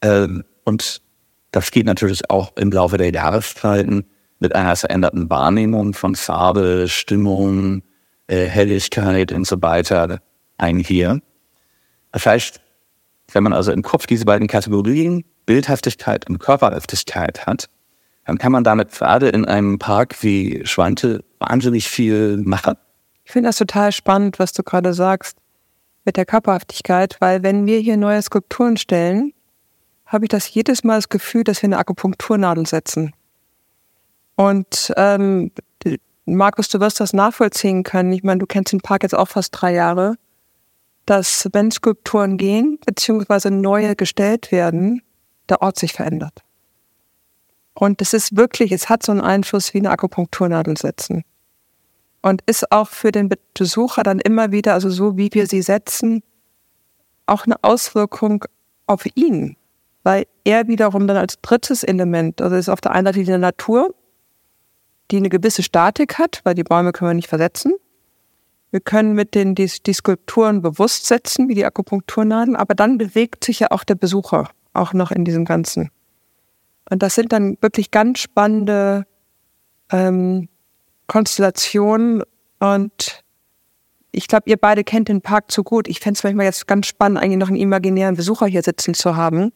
[0.00, 1.02] Ähm, und
[1.50, 4.04] das geht natürlich auch im Laufe der Jahreszeiten
[4.38, 7.82] mit einer veränderten Wahrnehmung von Farbe, Stimmung,
[8.26, 10.20] äh, Helligkeit und so weiter
[10.56, 11.20] einher.
[12.12, 12.60] Das heißt,
[13.34, 17.68] wenn man also im Kopf diese beiden Kategorien Bildhaftigkeit und Körperhaftigkeit hat,
[18.24, 22.76] dann kann man damit gerade in einem Park wie Schwante wahnsinnig viel machen.
[23.24, 25.36] Ich finde das total spannend, was du gerade sagst
[26.04, 29.32] mit der Körperhaftigkeit, weil wenn wir hier neue Skulpturen stellen,
[30.06, 33.12] habe ich das jedes Mal das Gefühl, dass wir eine Akupunkturnadel setzen.
[34.36, 35.52] Und ähm,
[36.24, 38.12] Markus, du wirst das nachvollziehen können.
[38.12, 40.16] Ich meine, du kennst den Park jetzt auch fast drei Jahre,
[41.06, 45.02] dass wenn Skulpturen gehen, beziehungsweise neue gestellt werden,
[45.48, 46.42] der Ort sich verändert.
[47.74, 51.24] Und es ist wirklich, es hat so einen Einfluss wie eine Akupunkturnadel setzen.
[52.20, 56.22] Und ist auch für den Besucher dann immer wieder, also so wie wir sie setzen,
[57.26, 58.44] auch eine Auswirkung
[58.86, 59.56] auf ihn.
[60.04, 63.94] Weil er wiederum dann als drittes Element, also ist auf der einen Seite die Natur,
[65.10, 67.74] die eine gewisse Statik hat, weil die Bäume können wir nicht versetzen.
[68.72, 73.44] Wir können mit den die, die Skulpturen bewusst setzen, wie die Akupunkturnadeln, aber dann bewegt
[73.44, 75.90] sich ja auch der Besucher auch noch in diesem Ganzen.
[76.90, 79.06] Und das sind dann wirklich ganz spannende
[79.90, 80.48] ähm,
[81.06, 82.22] Konstellationen
[82.58, 83.22] und
[84.10, 85.86] ich glaube, ihr beide kennt den Park zu gut.
[85.86, 89.16] Ich fände es manchmal jetzt ganz spannend, eigentlich noch einen imaginären Besucher hier sitzen zu
[89.16, 89.52] haben,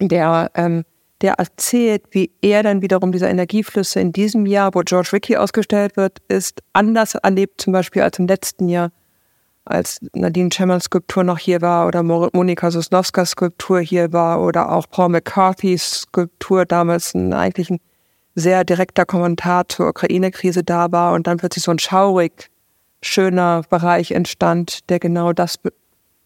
[0.00, 0.84] der ähm,
[1.20, 5.96] der erzählt, wie er dann wiederum diese Energieflüsse in diesem Jahr, wo George Rickey ausgestellt
[5.96, 8.90] wird, ist anders erlebt zum Beispiel als im letzten Jahr,
[9.64, 14.86] als Nadine Chemmels Skulptur noch hier war oder Monika Sosnowskas Skulptur hier war oder auch
[14.90, 17.80] Paul McCarthy's Skulptur damals ein, eigentlich ein
[18.34, 22.50] sehr direkter Kommentar zur Ukraine-Krise da war und dann plötzlich so ein schaurig
[23.00, 25.58] schöner Bereich entstand, der genau das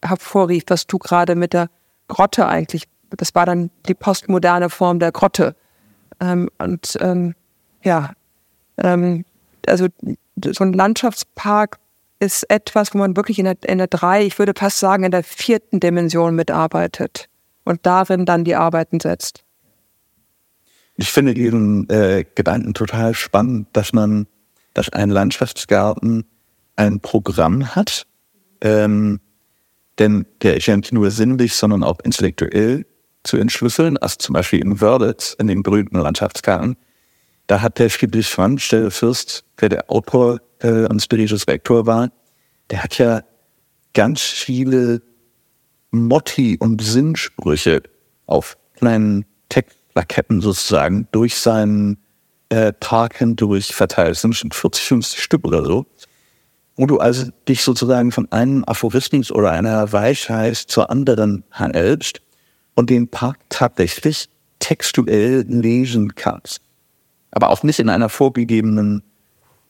[0.02, 1.68] hervorrief, was du gerade mit der
[2.08, 5.54] Grotte eigentlich das war dann die postmoderne Form der Grotte.
[6.20, 7.34] Ähm, und ähm,
[7.82, 8.12] ja,
[8.78, 9.24] ähm,
[9.66, 9.88] also
[10.44, 11.78] so ein Landschaftspark
[12.20, 15.10] ist etwas, wo man wirklich in der, in der drei, ich würde fast sagen, in
[15.10, 17.28] der vierten Dimension mitarbeitet
[17.64, 19.44] und darin dann die Arbeiten setzt.
[20.96, 24.26] Ich finde Ihren äh, Gedanken total spannend, dass man,
[24.74, 26.24] dass ein Landschaftsgarten
[26.74, 28.06] ein Programm hat,
[28.60, 29.20] ähm,
[29.98, 32.84] denn der ist ja nicht nur sinnlich, sondern auch intellektuell
[33.24, 36.76] zu entschlüsseln, als zum Beispiel in Wörlitz, in den berühmten Landschaftskarten.
[37.46, 42.10] Da hat der Friedrich Franz, der Fürst, der der Autor äh, und spiritus Rektor war,
[42.70, 43.22] der hat ja
[43.94, 45.02] ganz viele
[45.90, 47.82] Motti und Sinnsprüche
[48.26, 51.98] auf kleinen Textplaketten sozusagen durch seinen
[52.50, 54.10] äh, Tag hindurch verteilt.
[54.10, 55.86] Das sind schon 40, 50 Stück oder so.
[56.76, 62.20] Wo du also dich sozusagen von einem Aphorismus oder einer Weisheit zur anderen handelst
[62.78, 64.28] und den Park tatsächlich
[64.60, 66.60] textuell lesen kannst.
[67.32, 69.02] Aber auch nicht in einer vorgegebenen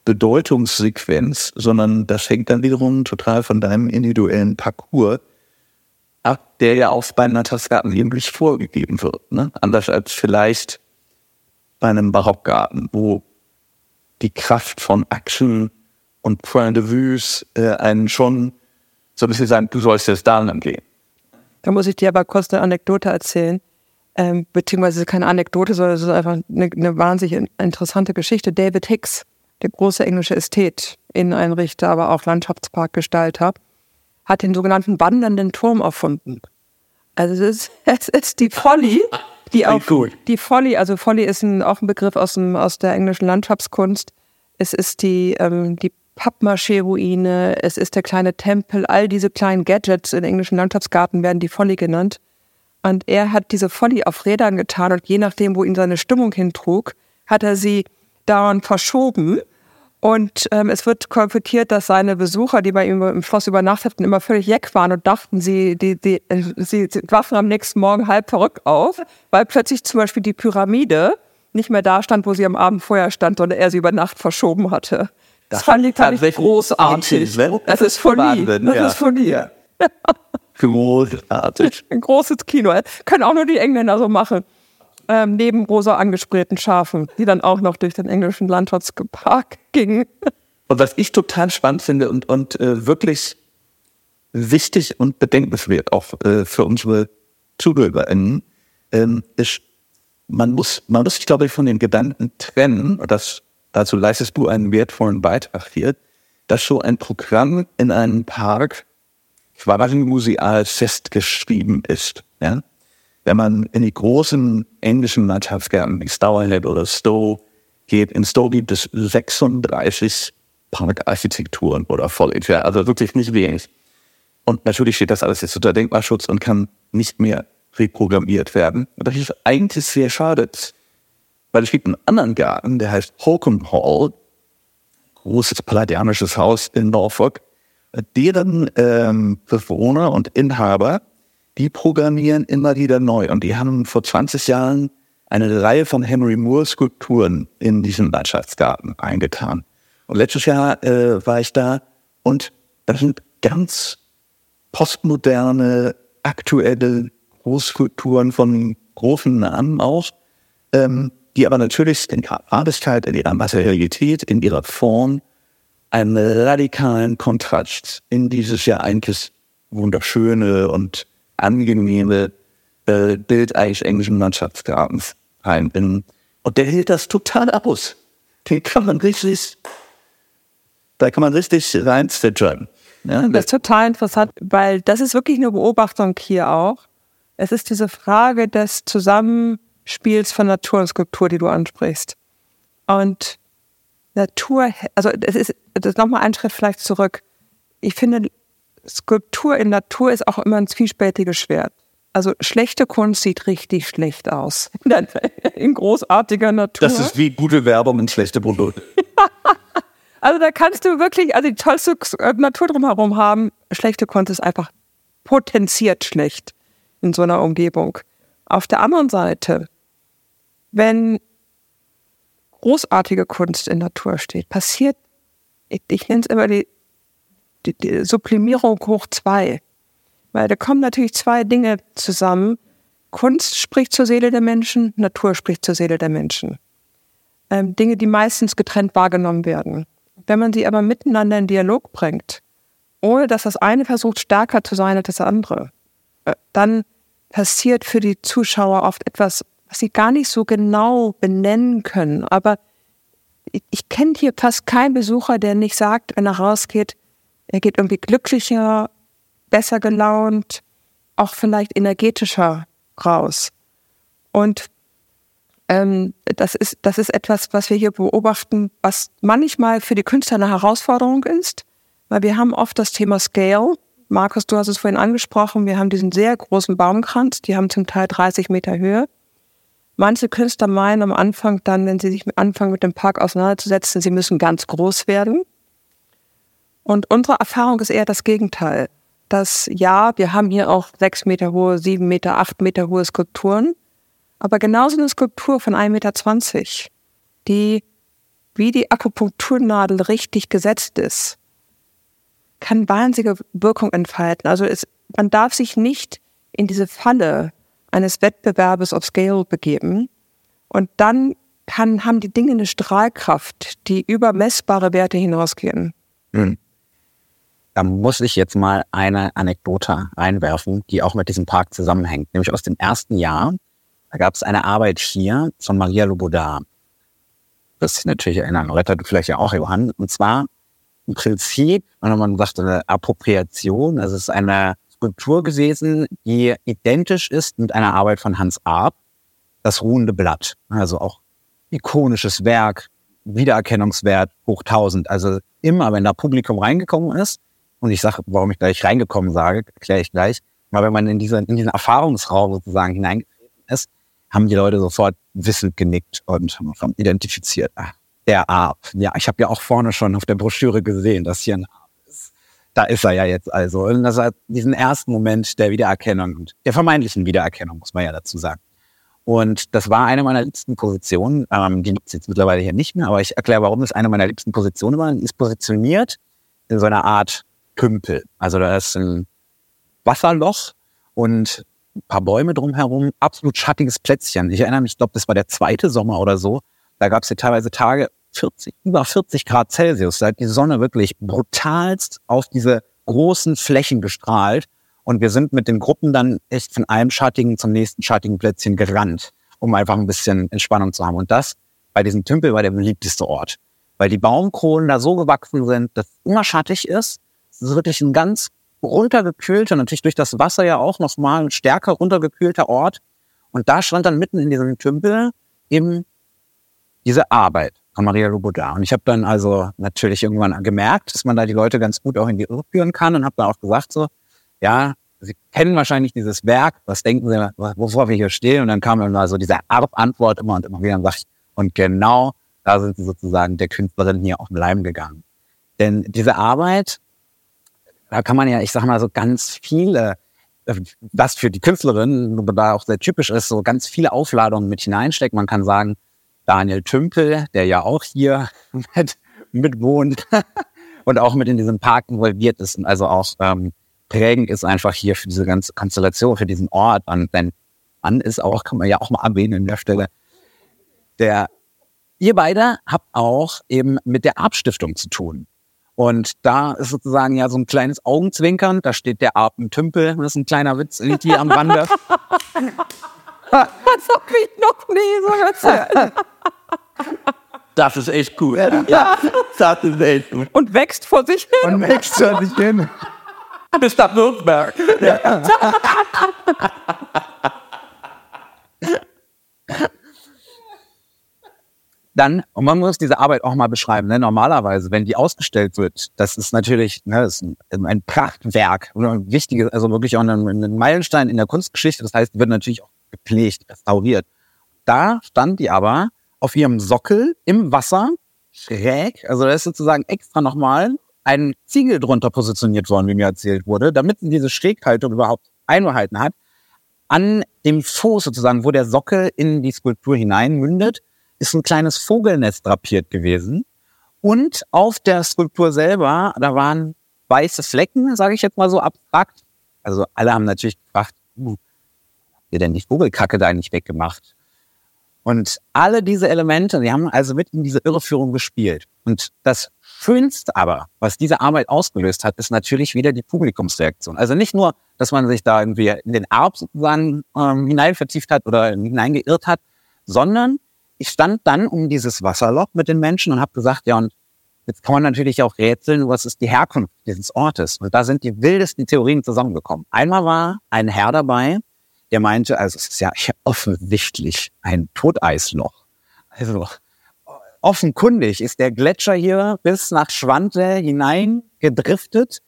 [0.05, 5.21] Bedeutungssequenz, sondern das hängt dann wiederum total von deinem individuellen Parcours
[6.23, 9.33] ab, der ja auch bei einer Landschaftsgarten irgendwie vorgegeben wird.
[9.33, 9.53] Ne?
[9.59, 10.79] Anders als vielleicht
[11.81, 13.23] bei einem Barockgarten, wo
[14.21, 15.71] die Kraft von Action
[16.21, 18.53] und Point de Vues äh, einen schon
[19.15, 20.83] so ein bisschen sagen, du sollst jetzt da lang gehen.
[21.63, 23.61] Da muss ich dir aber kurz eine Anekdote erzählen.
[24.15, 28.53] Ähm, beziehungsweise keine Anekdote, sondern es ist einfach eine, eine wahnsinnig interessante Geschichte.
[28.53, 29.25] David Hicks,
[29.63, 33.53] der große englische Ästhet, Inneneinrichter, aber auch Landschaftsparkgestalter,
[34.25, 36.41] hat den sogenannten wandernden Turm erfunden.
[37.15, 39.01] Also es ist, es ist die Folly,
[39.53, 39.83] die auch
[40.27, 44.13] die Folly, also Folly ist ein, auch ein Begriff aus, dem, aus der englischen Landschaftskunst.
[44.59, 50.13] Es ist die, ähm, die Pappmaché-Ruine, es ist der kleine Tempel, all diese kleinen Gadgets
[50.13, 52.21] in englischen Landschaftsgarten werden die Folly genannt.
[52.83, 56.33] Und er hat diese Folly auf Rädern getan und je nachdem, wo ihn seine Stimmung
[56.33, 56.95] hintrug,
[57.27, 57.85] hat er sie
[58.27, 59.41] dauernd verschoben.
[60.01, 64.21] Und ähm, es wird kolportiert, dass seine Besucher, die bei ihm im Schloss übernachteten, immer
[64.21, 68.09] völlig jeck waren und dachten, sie, die, die, äh, sie, sie wachen am nächsten Morgen
[68.09, 69.01] halb verrückt auf,
[69.31, 71.15] weil plötzlich zum Beispiel die Pyramide
[71.53, 74.19] nicht mehr da stand, wo sie am Abend vorher stand, sondern er sie über Nacht
[74.19, 75.11] verschoben hatte.
[75.49, 77.37] Das, fand ich, fand ich großartig.
[77.37, 77.61] Ne?
[77.65, 78.45] Das ist Folie.
[78.45, 78.87] Das ja.
[78.87, 79.51] ist Folie.
[80.59, 81.85] Großartig.
[81.91, 82.75] Ein großes Kino.
[83.05, 84.45] Können auch nur die Engländer so machen.
[85.11, 90.07] Ähm, neben rosa angesprayten Schafen, die dann auch noch durch den englischen Landschaftspark gingen.
[90.67, 93.37] Und was ich total spannend finde und, und äh, wirklich
[94.33, 97.09] wichtig und bedenkenswert auch äh, für unsere
[97.57, 98.43] ZuhörerInnen,
[98.93, 99.63] ähm, ist,
[100.27, 104.37] man muss, man muss sich, glaube ich, von den Gedanken trennen, und das dazu leistest
[104.37, 105.97] du einen wertvollen Beitrag hier,
[106.47, 108.87] dass so ein Programm in einem Park
[109.57, 112.25] quasi museal festgeschrieben ist.
[112.41, 112.63] Ja?
[113.25, 117.41] Wenn man in die großen englischen Landschaftsgärten wie Stourhead oder Stowe
[117.87, 120.33] geht, in Stowe gibt es 36
[120.71, 122.11] Parkarchitekturen oder
[122.49, 122.61] ja?
[122.63, 123.69] also wirklich nicht wenig.
[124.45, 127.45] Und natürlich steht das alles jetzt unter Denkmalschutz und kann nicht mehr
[127.77, 128.89] reprogrammiert werden.
[128.97, 130.49] Und das ist eigentlich sehr schade.
[131.53, 134.13] Weil es gibt einen anderen Garten, der heißt Holcomb Hall,
[135.15, 137.41] großes palladianisches Haus in Norfolk.
[138.17, 141.03] Deren ähm, Bewohner und Inhaber,
[141.57, 143.31] die programmieren immer wieder neu.
[143.31, 144.91] Und die haben vor 20 Jahren
[145.31, 149.65] eine Reihe von Henry Moore Skulpturen in diesen Landschaftsgarten eingetan.
[150.07, 151.83] Und letztes Jahr äh, war ich da
[152.23, 152.53] und
[152.87, 153.99] das sind ganz
[154.73, 157.11] postmoderne, aktuelle
[157.43, 160.11] Großskulpturen von großen Namen auch,
[160.73, 165.23] ähm, die aber natürlich in ihrer Farbigkeit, in ihrer Materialität, in ihrer Form
[165.91, 169.31] einen radikalen Kontrast in dieses ja eigentlich
[169.71, 172.33] wunderschöne und angenehme
[172.87, 176.05] äh, Bild eigentlich englischen Landschaftsgartens einbinden.
[176.43, 177.95] Und der hält das total aus.
[178.51, 179.59] Den kann man richtig,
[180.99, 182.67] da kann man richtig reinstitchern.
[183.05, 186.89] Ja, das ist total interessant, weil das ist wirklich eine Beobachtung hier auch.
[187.37, 188.85] Es ist diese Frage des
[189.89, 192.17] Zusammenspiels von Natur und Skulptur, die du ansprichst.
[192.87, 193.39] Und
[194.15, 197.23] Natur, also es ist, das ist nochmal ein Schritt vielleicht zurück.
[197.81, 198.29] Ich finde,
[198.87, 201.73] Skulptur in Natur ist auch immer ein zwiespältiges Schwert.
[202.13, 204.71] Also schlechte Kunst sieht richtig schlecht aus.
[205.55, 206.89] In großartiger Natur.
[206.89, 208.83] Das ist wie gute Werbung und schlechte Produkte.
[210.21, 211.95] also da kannst du wirklich, also die tollste
[212.39, 213.53] Natur drumherum haben.
[213.71, 214.73] Schlechte Kunst ist einfach
[215.23, 216.55] potenziert schlecht
[217.03, 217.99] in so einer Umgebung.
[218.47, 219.67] Auf der anderen Seite,
[220.71, 221.21] wenn
[222.61, 224.97] großartige Kunst in Natur steht, passiert,
[225.69, 226.67] ich, ich nenne es immer die,
[227.67, 229.61] die, die Sublimierung hoch zwei.
[230.33, 232.59] Weil da kommen natürlich zwei Dinge zusammen.
[233.11, 236.59] Kunst spricht zur Seele der Menschen, Natur spricht zur Seele der Menschen.
[237.51, 239.87] Ähm, Dinge, die meistens getrennt wahrgenommen werden.
[240.27, 242.43] Wenn man sie aber miteinander in Dialog bringt,
[243.01, 245.71] ohne dass das eine versucht, stärker zu sein als das andere,
[246.27, 246.85] äh, dann
[247.31, 252.25] passiert für die Zuschauer oft etwas, was sie gar nicht so genau benennen können.
[252.25, 252.59] Aber
[253.53, 256.97] ich, ich kenne hier fast keinen Besucher, der nicht sagt, wenn er rausgeht,
[257.49, 258.91] er geht irgendwie glücklicher,
[259.51, 260.61] besser gelaunt,
[261.17, 262.67] auch vielleicht energetischer
[263.05, 263.49] raus.
[264.33, 264.67] Und
[265.69, 270.37] ähm, das, ist, das ist etwas, was wir hier beobachten, was manchmal für die Künstler
[270.37, 271.65] eine Herausforderung ist,
[272.09, 273.75] weil wir haben oft das Thema Scale.
[274.09, 277.87] Markus, du hast es vorhin angesprochen, wir haben diesen sehr großen Baumkranz, die haben zum
[277.87, 279.09] Teil 30 Meter Höhe.
[279.99, 284.11] Manche Künstler meinen am Anfang dann, wenn sie sich anfangen mit dem Park auseinanderzusetzen, sie
[284.11, 285.43] müssen ganz groß werden.
[286.83, 288.89] Und unsere Erfahrung ist eher das Gegenteil
[289.29, 293.75] dass ja, wir haben hier auch sechs Meter hohe, sieben Meter, acht Meter hohe Skulpturen,
[294.39, 296.91] aber genauso eine Skulptur von 1,20 Meter,
[297.47, 297.85] die
[298.55, 301.39] wie die Akupunkturnadel richtig gesetzt ist,
[302.61, 304.49] kann wahnsinnige Wirkung entfalten.
[304.49, 307.53] Also es, man darf sich nicht in diese Falle
[307.91, 310.09] eines Wettbewerbes auf Scale begeben.
[310.69, 311.35] Und dann
[311.67, 315.93] kann, haben die Dinge eine Strahlkraft, die über messbare Werte hinausgehen.
[316.33, 316.59] Mhm.
[317.75, 322.33] Da muss ich jetzt mal eine Anekdote reinwerfen, die auch mit diesem Park zusammenhängt.
[322.35, 323.55] Nämlich aus dem ersten Jahr.
[324.11, 326.61] Da gab es eine Arbeit hier von Maria Loboda.
[327.79, 329.93] Das sich natürlich erinnern, rettet vielleicht ja auch Johann.
[329.93, 330.47] Und zwar
[331.07, 333.97] im Prinzip, wenn man sagt, eine Appropriation.
[333.97, 338.95] Das ist eine Skulptur gewesen, die identisch ist mit einer Arbeit von Hans Arp,
[339.63, 340.55] das ruhende Blatt.
[340.69, 341.21] Also auch
[341.71, 342.89] ikonisches Werk,
[343.25, 345.09] Wiedererkennungswert hoch 1000.
[345.09, 347.41] Also immer, wenn da Publikum reingekommen ist,
[347.81, 350.41] und ich sage, warum ich gleich reingekommen sage, erkläre ich gleich.
[350.73, 353.89] Aber wenn man in, diese, in diesen Erfahrungsraum sozusagen hineingetreten ist,
[354.31, 357.71] haben die Leute sofort wissend genickt und haben identifiziert.
[357.77, 357.93] Ach,
[358.27, 358.79] der Arp.
[358.95, 361.88] Ja, ich habe ja auch vorne schon auf der Broschüre gesehen, dass hier ein Arp.
[362.75, 363.85] Da ist er ja jetzt also.
[363.87, 368.13] Und das hat diesen ersten Moment der Wiedererkennung und der vermeintlichen Wiedererkennung, muss man ja
[368.13, 368.61] dazu sagen.
[369.25, 371.47] Und das war eine meiner liebsten Positionen.
[371.51, 374.09] Ähm, die gibt es jetzt mittlerweile hier nicht mehr, aber ich erkläre, warum es eine
[374.09, 375.13] meiner liebsten Positionen war.
[375.13, 376.17] Die ist positioniert
[376.69, 377.43] in so einer Art
[377.75, 378.25] Kümpel.
[378.39, 379.27] Also da ist ein
[380.05, 380.73] Wasserloch
[381.15, 381.65] und
[381.95, 384.51] ein paar Bäume drumherum, absolut schattiges Plätzchen.
[384.51, 386.61] Ich erinnere mich, ich glaube, das war der zweite Sommer oder so.
[386.99, 388.09] Da gab es hier teilweise Tage
[388.39, 390.19] 40, über 40 Grad Celsius.
[390.19, 394.67] Da hat die Sonne wirklich brutalst auf diese großen Flächen gestrahlt.
[395.05, 398.77] Und wir sind mit den Gruppen dann echt von einem schattigen zum nächsten schattigen Plätzchen
[398.77, 401.17] gerannt, um einfach ein bisschen Entspannung zu haben.
[401.17, 401.55] Und das
[401.95, 403.57] bei diesem Tümpel war der beliebteste Ort.
[403.97, 407.21] Weil die Baumkronen da so gewachsen sind, dass es immer schattig ist
[407.61, 408.49] das ist wirklich ein ganz
[408.83, 412.99] runtergekühlter, natürlich durch das Wasser ja auch nochmal ein stärker runtergekühlter Ort.
[413.51, 415.31] Und da stand dann mitten in diesem Tümpel
[415.71, 416.05] eben
[417.09, 418.73] diese Arbeit von Maria Loboda.
[418.73, 422.19] Und ich habe dann also natürlich irgendwann gemerkt, dass man da die Leute ganz gut
[422.19, 424.09] auch in die Irre führen kann und habe dann auch gesagt so,
[424.61, 428.63] ja, Sie kennen wahrscheinlich dieses Werk, was denken Sie, wovor wir hier stehen?
[428.63, 431.75] Und dann kam dann also diese Antwort immer und immer wieder und sag ich, Und
[431.75, 435.25] genau da sind sie sozusagen der Künstlerin hier auf den Leim gegangen.
[435.79, 436.99] Denn diese Arbeit,
[438.11, 440.19] da kann man ja, ich sag mal, so ganz viele,
[441.13, 445.37] was für die Künstlerin da auch sehr typisch ist, so ganz viele Aufladungen mit hineinstecken.
[445.37, 445.97] Man kann sagen,
[446.49, 448.49] Daniel Tümpel, der ja auch hier
[448.95, 449.19] mit,
[449.53, 450.27] mit wohnt
[451.05, 453.73] und auch mit in diesem Park involviert ist und also auch ähm,
[454.09, 457.03] prägend ist einfach hier für diese ganze Konstellation, für diesen Ort.
[457.07, 457.53] Und denn
[458.03, 460.07] Mann ist auch, kann man ja auch mal erwähnen an der Stelle,
[461.19, 461.49] der
[462.19, 465.47] ihr beide habt auch eben mit der Arp-Stiftung zu tun.
[465.95, 468.81] Und da ist sozusagen ja so ein kleines Augenzwinkern.
[468.83, 470.17] Da steht der Arp im Tümpel.
[470.17, 471.87] Das ist ein kleiner Witz irgendwie am Rande.
[473.51, 473.69] das
[474.09, 476.13] hab ich noch nie so erzählt.
[477.75, 478.59] Das ist echt gut.
[478.59, 479.17] Ja,
[479.57, 480.49] das ist echt gut.
[480.53, 481.75] Und wächst vor sich hin.
[481.75, 482.89] Und wächst vor sich hin.
[483.81, 484.75] Bis nach Württemberg.
[485.01, 485.43] Ja.
[492.19, 494.19] dann, und man muss diese Arbeit auch mal beschreiben, ne?
[494.19, 499.31] normalerweise, wenn die ausgestellt wird, das ist natürlich ne, das ist ein, ein Prachtwerk, ein
[499.31, 502.83] wichtiges, also wirklich auch ein, ein Meilenstein in der Kunstgeschichte, das heißt, die wird natürlich
[502.83, 504.27] auch gepflegt, restauriert.
[504.85, 506.09] Da stand die aber
[506.41, 508.11] auf ihrem Sockel im Wasser,
[508.51, 513.67] schräg, also da ist sozusagen extra nochmal ein Ziegel drunter positioniert worden, wie mir erzählt
[513.67, 516.33] wurde, damit diese Schräghaltung überhaupt einbehalten hat.
[517.09, 521.01] An dem Fuß sozusagen, wo der Sockel in die Skulptur hineinmündet,
[521.39, 523.65] ist ein kleines Vogelnest drapiert gewesen.
[524.21, 526.95] Und auf der Skulptur selber, da waren
[527.29, 529.45] weiße Flecken, sage ich jetzt mal so abstrakt.
[529.83, 531.57] Also alle haben natürlich gefragt, uh,
[532.33, 534.35] habt ihr denn die Vogelkacke da nicht weggemacht?
[535.29, 538.85] Und alle diese Elemente, die haben also mit in diese Irreführung gespielt.
[539.05, 544.17] Und das Schönste aber, was diese Arbeit ausgelöst hat, ist natürlich wieder die Publikumsreaktion.
[544.17, 546.25] Also nicht nur, dass man sich da irgendwie in den
[546.55, 549.61] sozusagen ähm, hinein vertieft hat oder hineingeirrt hat,
[550.07, 550.61] sondern
[550.97, 554.15] ich stand dann um dieses Wasserloch mit den Menschen und habe gesagt, ja, und
[554.65, 557.77] jetzt kann man natürlich auch rätseln, was ist die Herkunft dieses Ortes.
[557.77, 559.85] Und da sind die wildesten Theorien zusammengekommen.
[559.91, 561.59] Einmal war ein Herr dabei,
[562.11, 563.11] der meinte, also es ist ja
[563.45, 565.87] offensichtlich ein Toteisloch.
[566.29, 566.67] Also
[567.61, 572.41] offenkundig ist der Gletscher hier bis nach Schwante hinein gedriftet.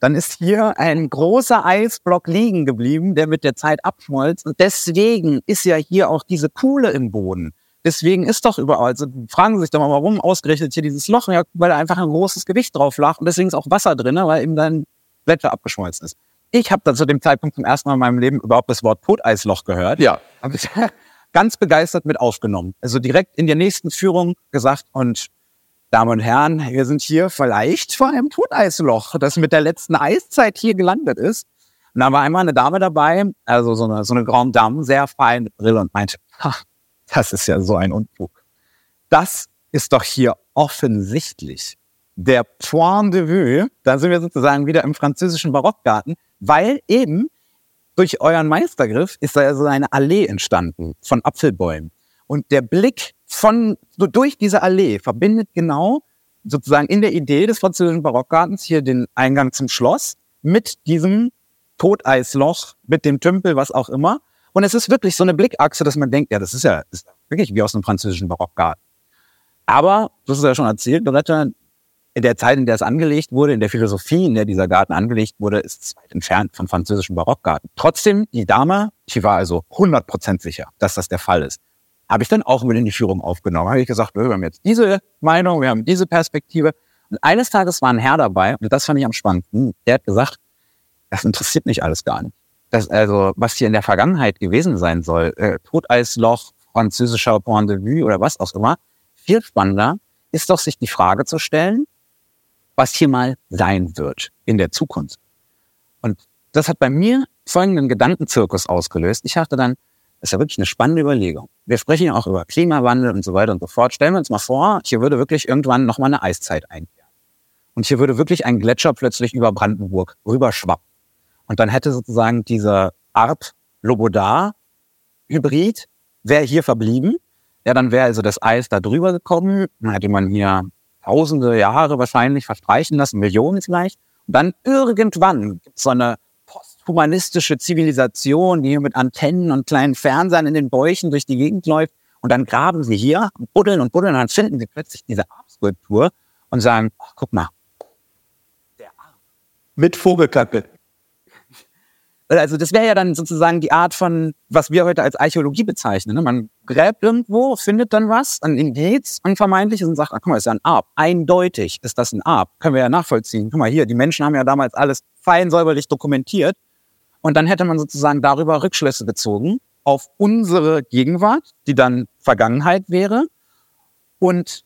[0.00, 4.44] Dann ist hier ein großer Eisblock liegen geblieben, der mit der Zeit abschmolz.
[4.44, 7.52] Und deswegen ist ja hier auch diese Kuhle im Boden.
[7.84, 11.28] Deswegen ist doch überall, also fragen Sie sich doch mal, warum ausgerechnet hier dieses Loch?
[11.28, 14.16] Ja, weil da einfach ein großes Gewicht drauf lag und deswegen ist auch Wasser drin,
[14.16, 14.84] weil eben dann
[15.24, 16.16] Gletscher abgeschmolzen ist.
[16.50, 19.04] Ich habe da zu dem Zeitpunkt zum ersten Mal in meinem Leben überhaupt das Wort
[19.04, 20.00] Toteisloch gehört.
[20.00, 20.20] Ja.
[20.42, 20.68] Habe ich
[21.32, 22.74] ganz begeistert mit aufgenommen.
[22.80, 25.26] Also direkt in der nächsten Führung gesagt und
[25.90, 30.58] Damen und Herren, wir sind hier vielleicht vor einem Toteisloch, das mit der letzten Eiszeit
[30.58, 31.46] hier gelandet ist.
[31.94, 35.06] Und da war einmal eine Dame dabei, also so eine, so eine Grande Dame, sehr
[35.06, 36.64] feine Brille und meinte, ach,
[37.12, 38.42] das ist ja so ein Unfug.
[39.08, 41.78] Das ist doch hier offensichtlich
[42.16, 43.68] der Point de Vue.
[43.82, 47.28] Da sind wir sozusagen wieder im französischen Barockgarten, weil eben
[47.96, 51.90] durch euren Meistergriff ist da so eine Allee entstanden von Apfelbäumen.
[52.26, 56.02] Und der Blick von, so durch diese Allee verbindet genau
[56.44, 61.30] sozusagen in der Idee des französischen Barockgartens hier den Eingang zum Schloss mit diesem
[61.78, 64.20] Toteisloch, mit dem Tümpel, was auch immer.
[64.52, 67.00] Und es ist wirklich so eine Blickachse, dass man denkt, ja, das ist ja das
[67.00, 68.82] ist wirklich wie aus einem französischen Barockgarten.
[69.66, 71.46] Aber, hast es ja schon erzählt, Loretta,
[72.18, 74.92] in der Zeit, in der es angelegt wurde, in der Philosophie, in der dieser Garten
[74.92, 77.70] angelegt wurde, ist es weit entfernt von französischen Barockgarten.
[77.76, 81.60] Trotzdem, die Dame, die war also 100% sicher, dass das der Fall ist.
[82.08, 83.68] Habe ich dann auch mit in die Führung aufgenommen.
[83.68, 86.72] Habe ich gesagt, wir haben jetzt diese Meinung, wir haben diese Perspektive.
[87.10, 90.04] Und eines Tages war ein Herr dabei, und das fand ich am spannendsten, der hat
[90.04, 90.36] gesagt,
[91.10, 92.34] das interessiert mich alles gar nicht
[92.70, 97.78] das, also, was hier in der Vergangenheit gewesen sein soll, äh, Toteisloch, französischer Point de
[97.78, 98.76] Vue oder was auch immer,
[99.14, 99.96] viel spannender
[100.30, 101.86] ist doch, sich die Frage zu stellen,
[102.78, 105.18] was hier mal sein wird in der Zukunft.
[106.00, 109.24] Und das hat bei mir folgenden Gedankenzirkus ausgelöst.
[109.24, 109.74] Ich dachte dann,
[110.20, 111.48] das ist ja wirklich eine spannende Überlegung.
[111.66, 113.94] Wir sprechen ja auch über Klimawandel und so weiter und so fort.
[113.94, 117.08] Stellen wir uns mal vor, hier würde wirklich irgendwann nochmal eine Eiszeit einkehren.
[117.74, 120.86] Und hier würde wirklich ein Gletscher plötzlich über Brandenburg rüberschwappen.
[121.46, 125.88] Und dann hätte sozusagen dieser Arp-Lobodar-Hybrid
[126.22, 127.16] wäre hier verblieben.
[127.66, 129.66] Ja, dann wäre also das Eis da drüber gekommen.
[129.80, 130.62] Dann hätte man hier
[131.08, 133.98] tausende Jahre wahrscheinlich verstreichen lassen, Millionen vielleicht.
[134.26, 139.94] Und dann irgendwann gibt es so eine posthumanistische Zivilisation, die hier mit Antennen und kleinen
[139.94, 141.94] Fernsehern in den Bäuchen durch die Gegend läuft.
[142.20, 146.10] Und dann graben sie hier, buddeln und buddeln, und dann finden sie plötzlich diese Arp-Skulptur
[146.50, 147.48] und sagen, ach, guck mal,
[148.78, 149.14] der Arp.
[149.76, 150.64] Mit Vogelkacke
[152.28, 156.14] Also das wäre ja dann sozusagen die Art von, was wir heute als Archäologie bezeichnen.
[156.14, 156.20] Ne?
[156.20, 160.36] Man gräbt irgendwo, findet dann was, ein Indiz, ein vermeintliches und sagt, ah, guck mal,
[160.36, 160.86] ist ja ein Arp.
[160.94, 162.50] Eindeutig ist das ein Arp.
[162.58, 163.50] Können wir ja nachvollziehen.
[163.50, 166.54] Guck mal hier, die Menschen haben ja damals alles fein säuberlich dokumentiert.
[167.22, 173.26] Und dann hätte man sozusagen darüber Rückschlüsse gezogen auf unsere Gegenwart, die dann Vergangenheit wäre.
[174.18, 174.64] Und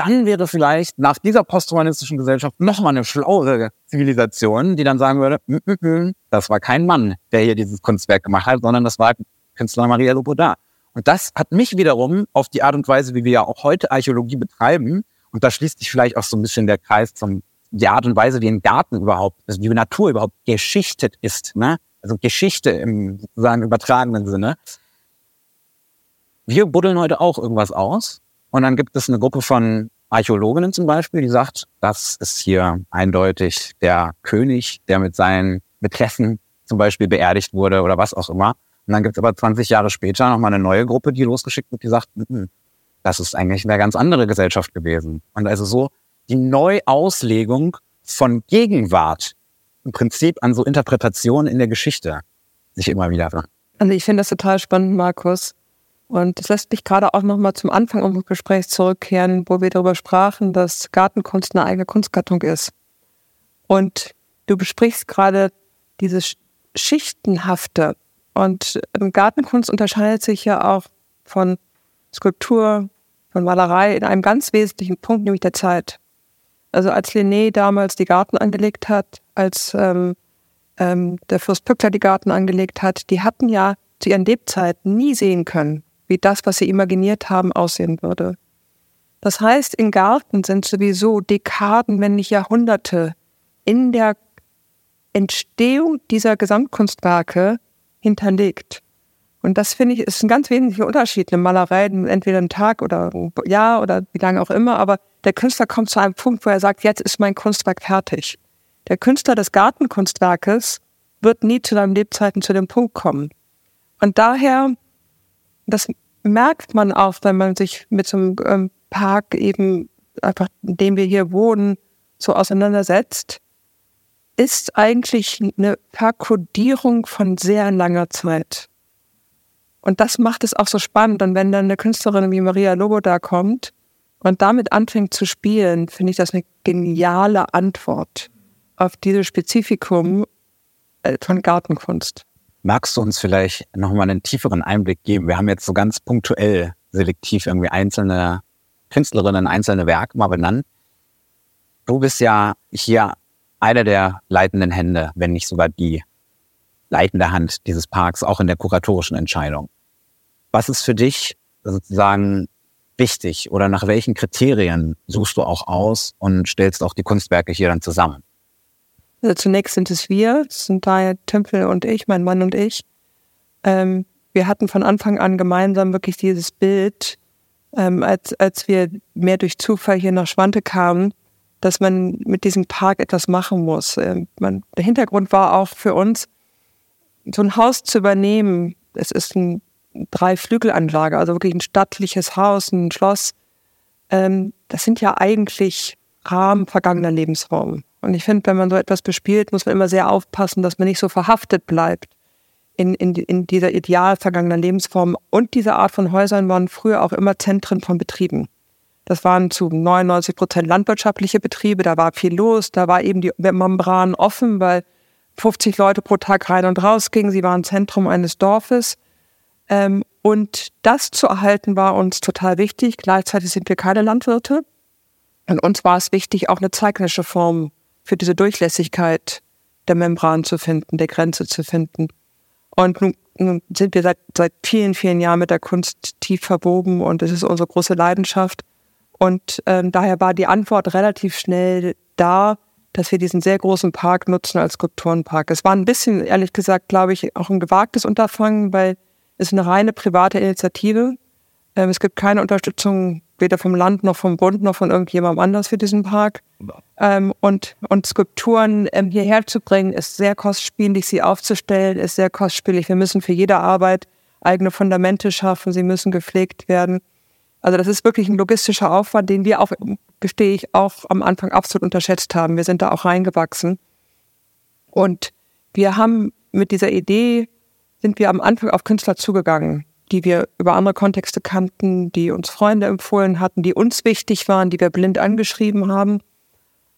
[0.00, 5.20] dann wäre vielleicht nach dieser posthumanistischen Gesellschaft noch mal eine schlauere Zivilisation, die dann sagen
[5.20, 8.82] würde, mm, mm, mm, das war kein Mann, der hier dieses Kunstwerk gemacht hat, sondern
[8.82, 9.12] das war
[9.54, 10.54] Künstler Maria Loboda.
[10.94, 13.90] Und das hat mich wiederum auf die Art und Weise, wie wir ja auch heute
[13.90, 17.86] Archäologie betreiben, und da schließt sich vielleicht auch so ein bisschen der Kreis zum die
[17.86, 21.76] Art und Weise, wie ein Garten überhaupt, also wie Natur überhaupt geschichtet ist, ne?
[22.02, 24.56] Also Geschichte im sozusagen übertragenen Sinne.
[26.46, 30.86] Wir buddeln heute auch irgendwas aus und dann gibt es eine Gruppe von Archäologinnen zum
[30.86, 37.08] Beispiel, die sagt, das ist hier eindeutig der König, der mit seinen Mätressen zum Beispiel
[37.08, 38.56] beerdigt wurde oder was auch immer.
[38.86, 41.84] Und dann gibt es aber 20 Jahre später nochmal eine neue Gruppe, die losgeschickt wird,
[41.84, 42.08] die sagt,
[43.02, 45.22] das ist eigentlich eine ganz andere Gesellschaft gewesen.
[45.32, 45.90] Und also so
[46.28, 49.32] die Neuauslegung von Gegenwart
[49.84, 52.20] im Prinzip an so Interpretationen in der Geschichte
[52.72, 53.30] sich immer wieder.
[53.78, 55.54] Also ich finde das total spannend, Markus.
[56.10, 59.94] Und es lässt mich gerade auch nochmal zum Anfang unseres Gesprächs zurückkehren, wo wir darüber
[59.94, 62.72] sprachen, dass Gartenkunst eine eigene Kunstgattung ist.
[63.68, 64.10] Und
[64.46, 65.52] du besprichst gerade
[66.00, 66.34] dieses
[66.74, 67.94] Schichtenhafte.
[68.34, 68.80] Und
[69.12, 70.82] Gartenkunst unterscheidet sich ja auch
[71.24, 71.58] von
[72.12, 72.88] Skulptur,
[73.30, 76.00] von Malerei in einem ganz wesentlichen Punkt, nämlich der Zeit.
[76.72, 80.16] Also als Linné damals die Garten angelegt hat, als ähm,
[80.76, 85.14] ähm, der Fürst Pückler die Garten angelegt hat, die hatten ja zu ihren Lebzeiten nie
[85.14, 88.34] sehen können, wie das, was sie imaginiert haben, aussehen würde.
[89.20, 93.14] Das heißt, in Garten sind sowieso Dekaden, wenn nicht Jahrhunderte
[93.64, 94.16] in der
[95.12, 97.58] Entstehung dieser Gesamtkunstwerke
[98.00, 98.82] hinterlegt.
[99.42, 101.32] Und das finde ich ist ein ganz wesentlicher Unterschied.
[101.32, 105.32] Eine Malerei, entweder ein Tag oder ein Jahr oder wie lange auch immer, aber der
[105.32, 108.38] Künstler kommt zu einem Punkt, wo er sagt, jetzt ist mein Kunstwerk fertig.
[108.88, 110.80] Der Künstler des Gartenkunstwerkes
[111.20, 113.30] wird nie zu seinen Lebzeiten zu dem Punkt kommen.
[114.00, 114.74] Und daher
[115.70, 115.88] das
[116.22, 119.88] merkt man auch, wenn man sich mit so einem ähm, Park eben
[120.22, 121.76] einfach, in dem wir hier wohnen,
[122.18, 123.38] so auseinandersetzt,
[124.36, 128.68] ist eigentlich eine Perkodierung von sehr langer Zeit.
[129.80, 131.22] Und das macht es auch so spannend.
[131.22, 133.72] Und wenn dann eine Künstlerin wie Maria Lobo da kommt
[134.18, 138.30] und damit anfängt zu spielen, finde ich das eine geniale Antwort
[138.76, 140.26] auf dieses Spezifikum
[141.02, 142.24] äh, von Gartenkunst.
[142.62, 145.26] Magst du uns vielleicht nochmal einen tieferen Einblick geben?
[145.28, 148.42] Wir haben jetzt so ganz punktuell selektiv irgendwie einzelne
[148.90, 150.66] Künstlerinnen, einzelne Werke mal benannt.
[151.86, 153.14] Du bist ja hier
[153.60, 156.02] einer der leitenden Hände, wenn nicht sogar die
[156.90, 159.70] leitende Hand dieses Parks, auch in der kuratorischen Entscheidung.
[160.52, 162.48] Was ist für dich sozusagen
[162.98, 167.68] wichtig oder nach welchen Kriterien suchst du auch aus und stellst auch die Kunstwerke hier
[167.68, 168.22] dann zusammen?
[169.22, 172.82] Also zunächst sind es wir, das sind daher Tümpel und ich, mein Mann und ich.
[173.64, 177.18] Ähm, wir hatten von Anfang an gemeinsam wirklich dieses Bild,
[177.76, 181.12] ähm, als, als wir mehr durch Zufall hier nach Schwante kamen,
[181.60, 183.96] dass man mit diesem Park etwas machen muss.
[183.96, 186.26] Ähm, man, der Hintergrund war auch für uns,
[187.34, 188.74] so ein Haus zu übernehmen.
[188.94, 189.60] Es ist ein
[190.10, 193.32] Dreiflügelanlage, also wirklich ein stattliches Haus, ein Schloss.
[194.08, 197.84] Ähm, das sind ja eigentlich Rahmen vergangener Lebensformen.
[198.00, 200.88] Und ich finde, wenn man so etwas bespielt, muss man immer sehr aufpassen, dass man
[200.88, 202.06] nicht so verhaftet bleibt
[202.76, 205.16] in, in, in dieser ideal vergangenen Lebensform.
[205.28, 208.48] Und diese Art von Häusern waren früher auch immer Zentren von Betrieben.
[209.04, 213.32] Das waren zu 99 Prozent landwirtschaftliche Betriebe, da war viel los, da war eben die
[213.38, 214.84] Membran offen, weil
[215.36, 217.30] 50 Leute pro Tag rein und raus gingen.
[217.30, 218.96] Sie waren Zentrum eines Dorfes.
[219.68, 222.98] Ähm, und das zu erhalten war uns total wichtig.
[222.98, 224.62] Gleichzeitig sind wir keine Landwirte.
[225.48, 227.72] Und uns war es wichtig, auch eine zeitliche Form
[228.10, 229.40] für diese Durchlässigkeit
[229.86, 232.08] der Membran zu finden, der Grenze zu finden.
[232.74, 237.02] Und nun, nun sind wir seit, seit vielen, vielen Jahren mit der Kunst tief verwoben
[237.02, 238.62] und es ist unsere große Leidenschaft.
[239.12, 242.58] Und ähm, daher war die Antwort relativ schnell da,
[242.94, 245.48] dass wir diesen sehr großen Park nutzen als Skulpturenpark.
[245.52, 248.96] Es war ein bisschen, ehrlich gesagt, glaube ich, auch ein gewagtes Unterfangen, weil
[249.38, 251.14] es eine reine private Initiative.
[251.76, 255.68] Ähm, es gibt keine Unterstützung weder vom Land noch vom Bund noch von irgendjemandem anders
[255.68, 256.42] für diesen Park.
[256.98, 262.30] Ähm, und, und Skulpturen ähm, hierher zu bringen, ist sehr kostspielig, sie aufzustellen, ist sehr
[262.30, 262.88] kostspielig.
[262.88, 264.06] Wir müssen für jede Arbeit
[264.42, 267.00] eigene Fundamente schaffen, sie müssen gepflegt werden.
[267.62, 269.72] Also das ist wirklich ein logistischer Aufwand, den wir auch,
[270.20, 272.56] gestehe ich, auch am Anfang absolut unterschätzt haben.
[272.56, 273.78] Wir sind da auch reingewachsen.
[274.90, 275.32] Und
[275.74, 277.48] wir haben mit dieser Idee
[278.00, 282.50] sind wir am Anfang auf Künstler zugegangen, die wir über andere Kontexte kannten, die uns
[282.50, 286.20] Freunde empfohlen hatten, die uns wichtig waren, die wir blind angeschrieben haben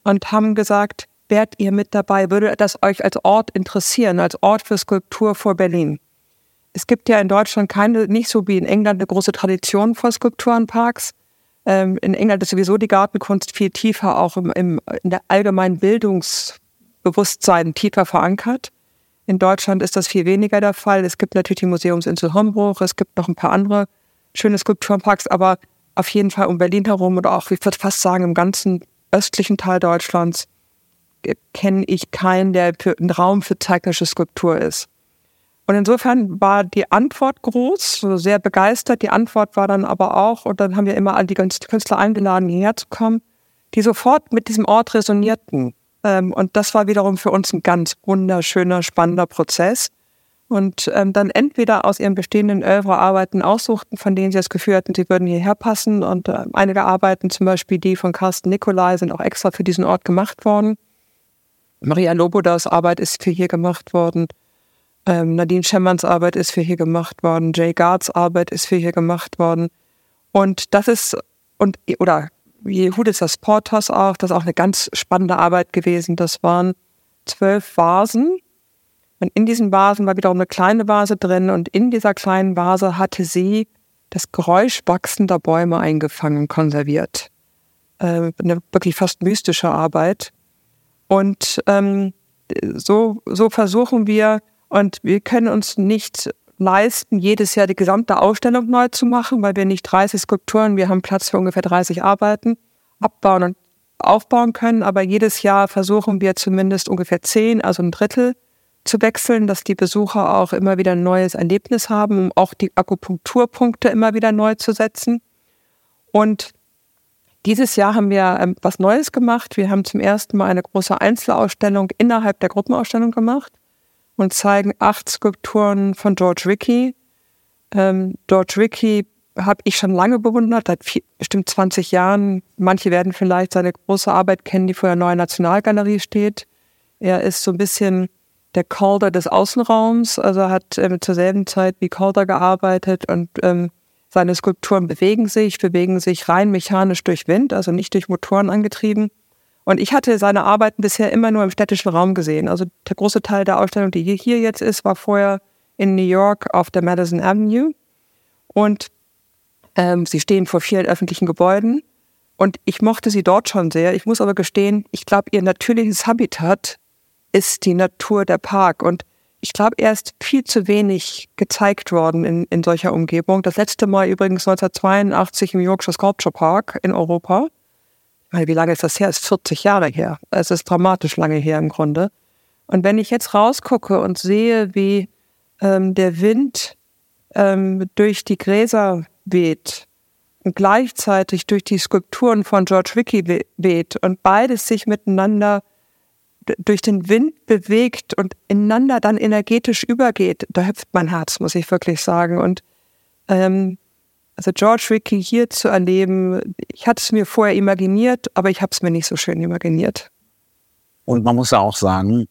[0.05, 2.31] und haben gesagt, wärt ihr mit dabei?
[2.31, 5.99] Würde das euch als Ort interessieren, als Ort für Skulptur vor Berlin?
[6.73, 10.11] Es gibt ja in Deutschland keine, nicht so wie in England, eine große Tradition vor
[10.11, 11.11] Skulpturenparks.
[11.67, 15.79] Ähm, in England ist sowieso die Gartenkunst viel tiefer auch im, im, in der allgemeinen
[15.79, 18.72] Bildungsbewusstsein tiefer verankert.
[19.27, 21.05] In Deutschland ist das viel weniger der Fall.
[21.05, 23.87] Es gibt natürlich die Museumsinsel Hombruch, es gibt noch ein paar andere
[24.35, 25.59] schöne Skulpturenparks, aber
[25.95, 29.57] auf jeden Fall um Berlin herum oder auch, ich würde fast sagen, im ganzen östlichen
[29.57, 30.49] Teil Deutschlands
[31.55, 34.89] kenne ich keinen, der ein Raum für zeitgenössische Skulptur ist.
[35.67, 39.03] Und insofern war die Antwort groß, sehr begeistert.
[39.03, 42.49] Die Antwort war dann aber auch, und dann haben wir immer all die Künstler eingeladen,
[42.49, 43.23] hierher zu kommen,
[43.75, 45.75] die sofort mit diesem Ort resonierten.
[46.05, 49.91] Ähm, und das war wiederum für uns ein ganz wunderschöner, spannender Prozess.
[50.49, 54.77] Und ähm, dann entweder aus ihren bestehenden Oeuvre Arbeiten aussuchten, von denen sie das Gefühl
[54.77, 56.03] hatten, sie würden hierher passen.
[56.03, 59.85] Und äh, einige Arbeiten, zum Beispiel die von Carsten Nicolai, sind auch extra für diesen
[59.85, 60.77] Ort gemacht worden.
[61.81, 64.27] Maria Lobodas Arbeit ist für hier gemacht worden.
[65.07, 67.53] Ähm, Nadine Schemmerns Arbeit ist für hier gemacht worden.
[67.55, 69.69] Jay Guards Arbeit ist für hier gemacht worden.
[70.33, 71.17] Und das ist,
[71.59, 72.29] und, oder
[72.65, 76.17] Jehudis Portas auch, das ist auch eine ganz spannende Arbeit gewesen.
[76.17, 76.75] Das waren
[77.25, 78.39] zwölf Vasen.
[79.21, 81.51] Und in diesen Vasen war wiederum eine kleine Vase drin.
[81.51, 83.69] Und in dieser kleinen Vase hatte sie
[84.11, 87.29] das Geräusch wachsender Bäume eingefangen, konserviert.
[87.99, 90.31] Äh, eine wirklich fast mystische Arbeit.
[91.09, 92.13] Und ähm,
[92.75, 96.31] so, so versuchen wir, und wir können uns nicht
[96.63, 100.89] leisten, jedes Jahr die gesamte Ausstellung neu zu machen, weil wir nicht 30 Skulpturen, wir
[100.89, 102.57] haben Platz für ungefähr 30 Arbeiten,
[103.01, 103.57] abbauen und
[103.99, 104.83] aufbauen können.
[104.83, 108.35] Aber jedes Jahr versuchen wir zumindest ungefähr 10, also ein Drittel
[108.85, 112.73] zu wechseln, dass die Besucher auch immer wieder ein neues Erlebnis haben, um auch die
[112.75, 115.23] Akupunkturpunkte immer wieder neu zu setzen.
[116.11, 116.53] Und
[117.47, 119.57] dieses Jahr haben wir ähm, was Neues gemacht.
[119.57, 123.53] Wir haben zum ersten Mal eine große Einzelausstellung innerhalb der Gruppenausstellung gemacht
[124.23, 126.95] und zeigen acht Skulpturen von George Rickey.
[127.75, 129.07] Ähm, George Rickey
[129.39, 132.43] habe ich schon lange bewundert, seit vier, bestimmt 20 Jahren.
[132.57, 136.47] Manche werden vielleicht seine große Arbeit kennen, die vor der Neuen Nationalgalerie steht.
[137.01, 138.09] Er ist so ein bisschen
[138.55, 143.71] der Calder des Außenraums, also hat ähm, zur selben Zeit wie Calder gearbeitet und ähm,
[144.11, 149.11] seine Skulpturen bewegen sich, bewegen sich rein mechanisch durch Wind, also nicht durch Motoren angetrieben.
[149.65, 152.49] Und ich hatte seine Arbeiten bisher immer nur im städtischen Raum gesehen.
[152.49, 155.41] Also der große Teil der Ausstellung, die hier jetzt ist, war vorher
[155.77, 157.73] in New York auf der Madison Avenue.
[158.49, 158.89] Und
[159.77, 161.83] ähm, sie stehen vor vielen öffentlichen Gebäuden.
[162.37, 163.95] Und ich mochte sie dort schon sehr.
[163.95, 166.77] Ich muss aber gestehen, ich glaube, ihr natürliches Habitat
[167.31, 168.83] ist die Natur der Park.
[168.83, 169.05] Und
[169.41, 173.43] ich glaube, er ist viel zu wenig gezeigt worden in, in solcher Umgebung.
[173.43, 177.49] Das letzte Mal übrigens 1982 im Yorkshire Sculpture Park in Europa.
[178.33, 179.07] Weil wie lange ist das her?
[179.09, 180.19] Das ist 40 Jahre her.
[180.31, 182.11] Es ist dramatisch lange her im Grunde.
[182.67, 185.09] Und wenn ich jetzt rausgucke und sehe, wie
[185.61, 186.77] ähm, der Wind
[187.35, 189.87] ähm, durch die Gräser weht
[190.45, 195.63] und gleichzeitig durch die Skulpturen von George Rickey weht und beides sich miteinander
[196.59, 201.71] durch den Wind bewegt und ineinander dann energetisch übergeht, da hüpft mein Herz, muss ich
[201.71, 202.39] wirklich sagen.
[202.39, 202.63] Und
[203.29, 203.79] ähm,
[204.37, 208.71] also George Rickey hier zu erleben, ich hatte es mir vorher imaginiert, aber ich habe
[208.73, 210.11] es mir nicht so schön imaginiert.
[211.05, 212.27] Und man muss ja auch sagen,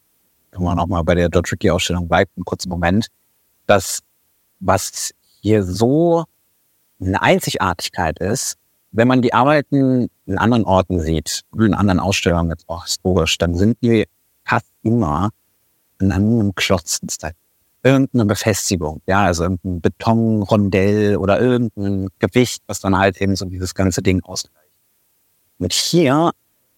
[0.50, 3.06] wenn man auch mal bei der George Rickey-Ausstellung bleibt, einen kurzen Moment,
[3.66, 4.00] dass
[4.60, 6.24] was hier so
[7.00, 8.56] eine Einzigartigkeit ist,
[8.92, 13.54] wenn man die Arbeiten in anderen Orten sieht, in anderen Ausstellungen jetzt auch historisch, dann
[13.54, 14.06] sind die
[14.44, 15.30] fast immer
[16.00, 17.08] in einem Klotzen.
[17.84, 23.74] Irgendeine Befestigung, ja, also irgendein Betonrondell oder irgendein Gewicht, was dann halt eben so dieses
[23.74, 24.70] ganze Ding ausgleicht.
[25.58, 26.30] Mit hier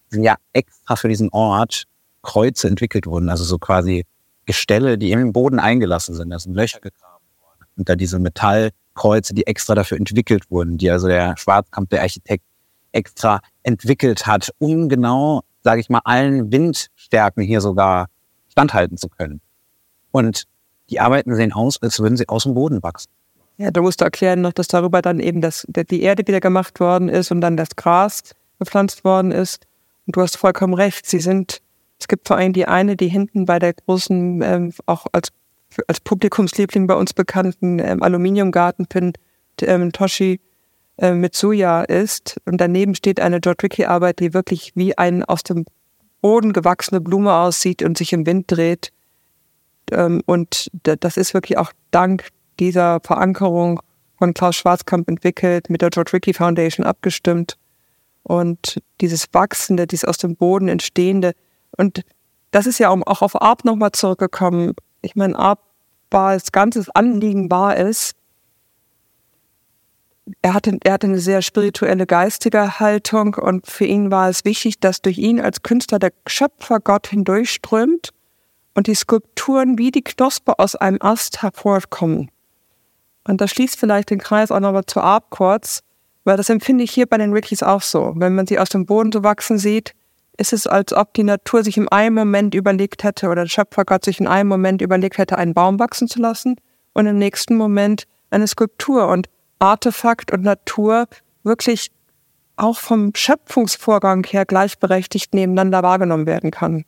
[0.09, 1.85] sind ja extra für diesen Ort
[2.23, 4.07] Kreuze entwickelt worden, also so quasi
[4.47, 6.31] Gestelle, die im Boden eingelassen sind.
[6.31, 7.67] Da sind Löcher gegraben worden.
[7.77, 12.03] Und da diese Metall Kreuze, die extra dafür entwickelt wurden, die also der Schwarzkamp, der
[12.03, 12.45] Architekt,
[12.93, 18.07] extra entwickelt hat, um genau, sage ich mal, allen Windstärken hier sogar
[18.49, 19.41] standhalten zu können.
[20.13, 20.45] Und
[20.91, 23.11] die Arbeiten sehen aus, als würden sie aus dem Boden wachsen.
[23.57, 27.09] Ja, du musst erklären noch, dass darüber dann eben das, die Erde wieder gemacht worden
[27.09, 28.23] ist und dann das Gras
[28.59, 29.67] gepflanzt worden ist.
[30.07, 31.07] Und du hast vollkommen recht.
[31.07, 31.61] Sie sind,
[31.99, 35.31] es gibt vor allem die eine, die hinten bei der großen, ähm, auch als
[35.89, 39.13] als Publikumsliebling bei uns bekannten ähm, Aluminiumgartenpin
[39.63, 40.41] ähm, Toshi
[40.99, 42.41] äh, Mitsuya ist.
[42.45, 45.65] Und daneben steht eine George Rickey-Arbeit, die wirklich wie eine aus dem
[46.21, 48.91] Boden gewachsene Blume aussieht und sich im Wind dreht.
[49.93, 52.29] Ähm, und das ist wirklich auch dank
[52.59, 53.81] dieser Verankerung
[54.19, 57.57] von Klaus Schwarzkamp entwickelt, mit der George Rickey Foundation abgestimmt.
[58.23, 61.35] Und dieses Wachsende, dieses aus dem Boden entstehende.
[61.77, 62.03] Und
[62.53, 64.75] das ist ja auch auf Arp nochmal zurückgekommen.
[65.03, 65.61] Ich meine, Arp
[66.11, 68.15] war das ganze Anliegen war es,
[70.41, 74.81] er hatte, er hatte eine sehr spirituelle, geistige Haltung und für ihn war es wichtig,
[74.81, 78.14] dass durch ihn als Künstler der Schöpfergott hindurchströmt
[78.75, 82.31] und die Skulpturen wie die Knospe aus einem Ast hervorkommen.
[83.27, 85.01] Und das schließt vielleicht den Kreis auch nochmal zu
[85.31, 85.83] kurz,
[86.25, 88.13] weil das empfinde ich hier bei den Rickies auch so.
[88.17, 89.95] Wenn man sie aus dem Boden so wachsen sieht,
[90.37, 94.05] ist es, als ob die Natur sich in einem Moment überlegt hätte oder der Schöpfergott
[94.05, 96.57] sich in einem Moment überlegt hätte, einen Baum wachsen zu lassen
[96.93, 99.09] und im nächsten Moment eine Skulptur.
[99.09, 101.07] Und Artefakt und Natur
[101.45, 101.91] wirklich
[102.57, 106.85] auch vom Schöpfungsvorgang her gleichberechtigt nebeneinander wahrgenommen werden kann.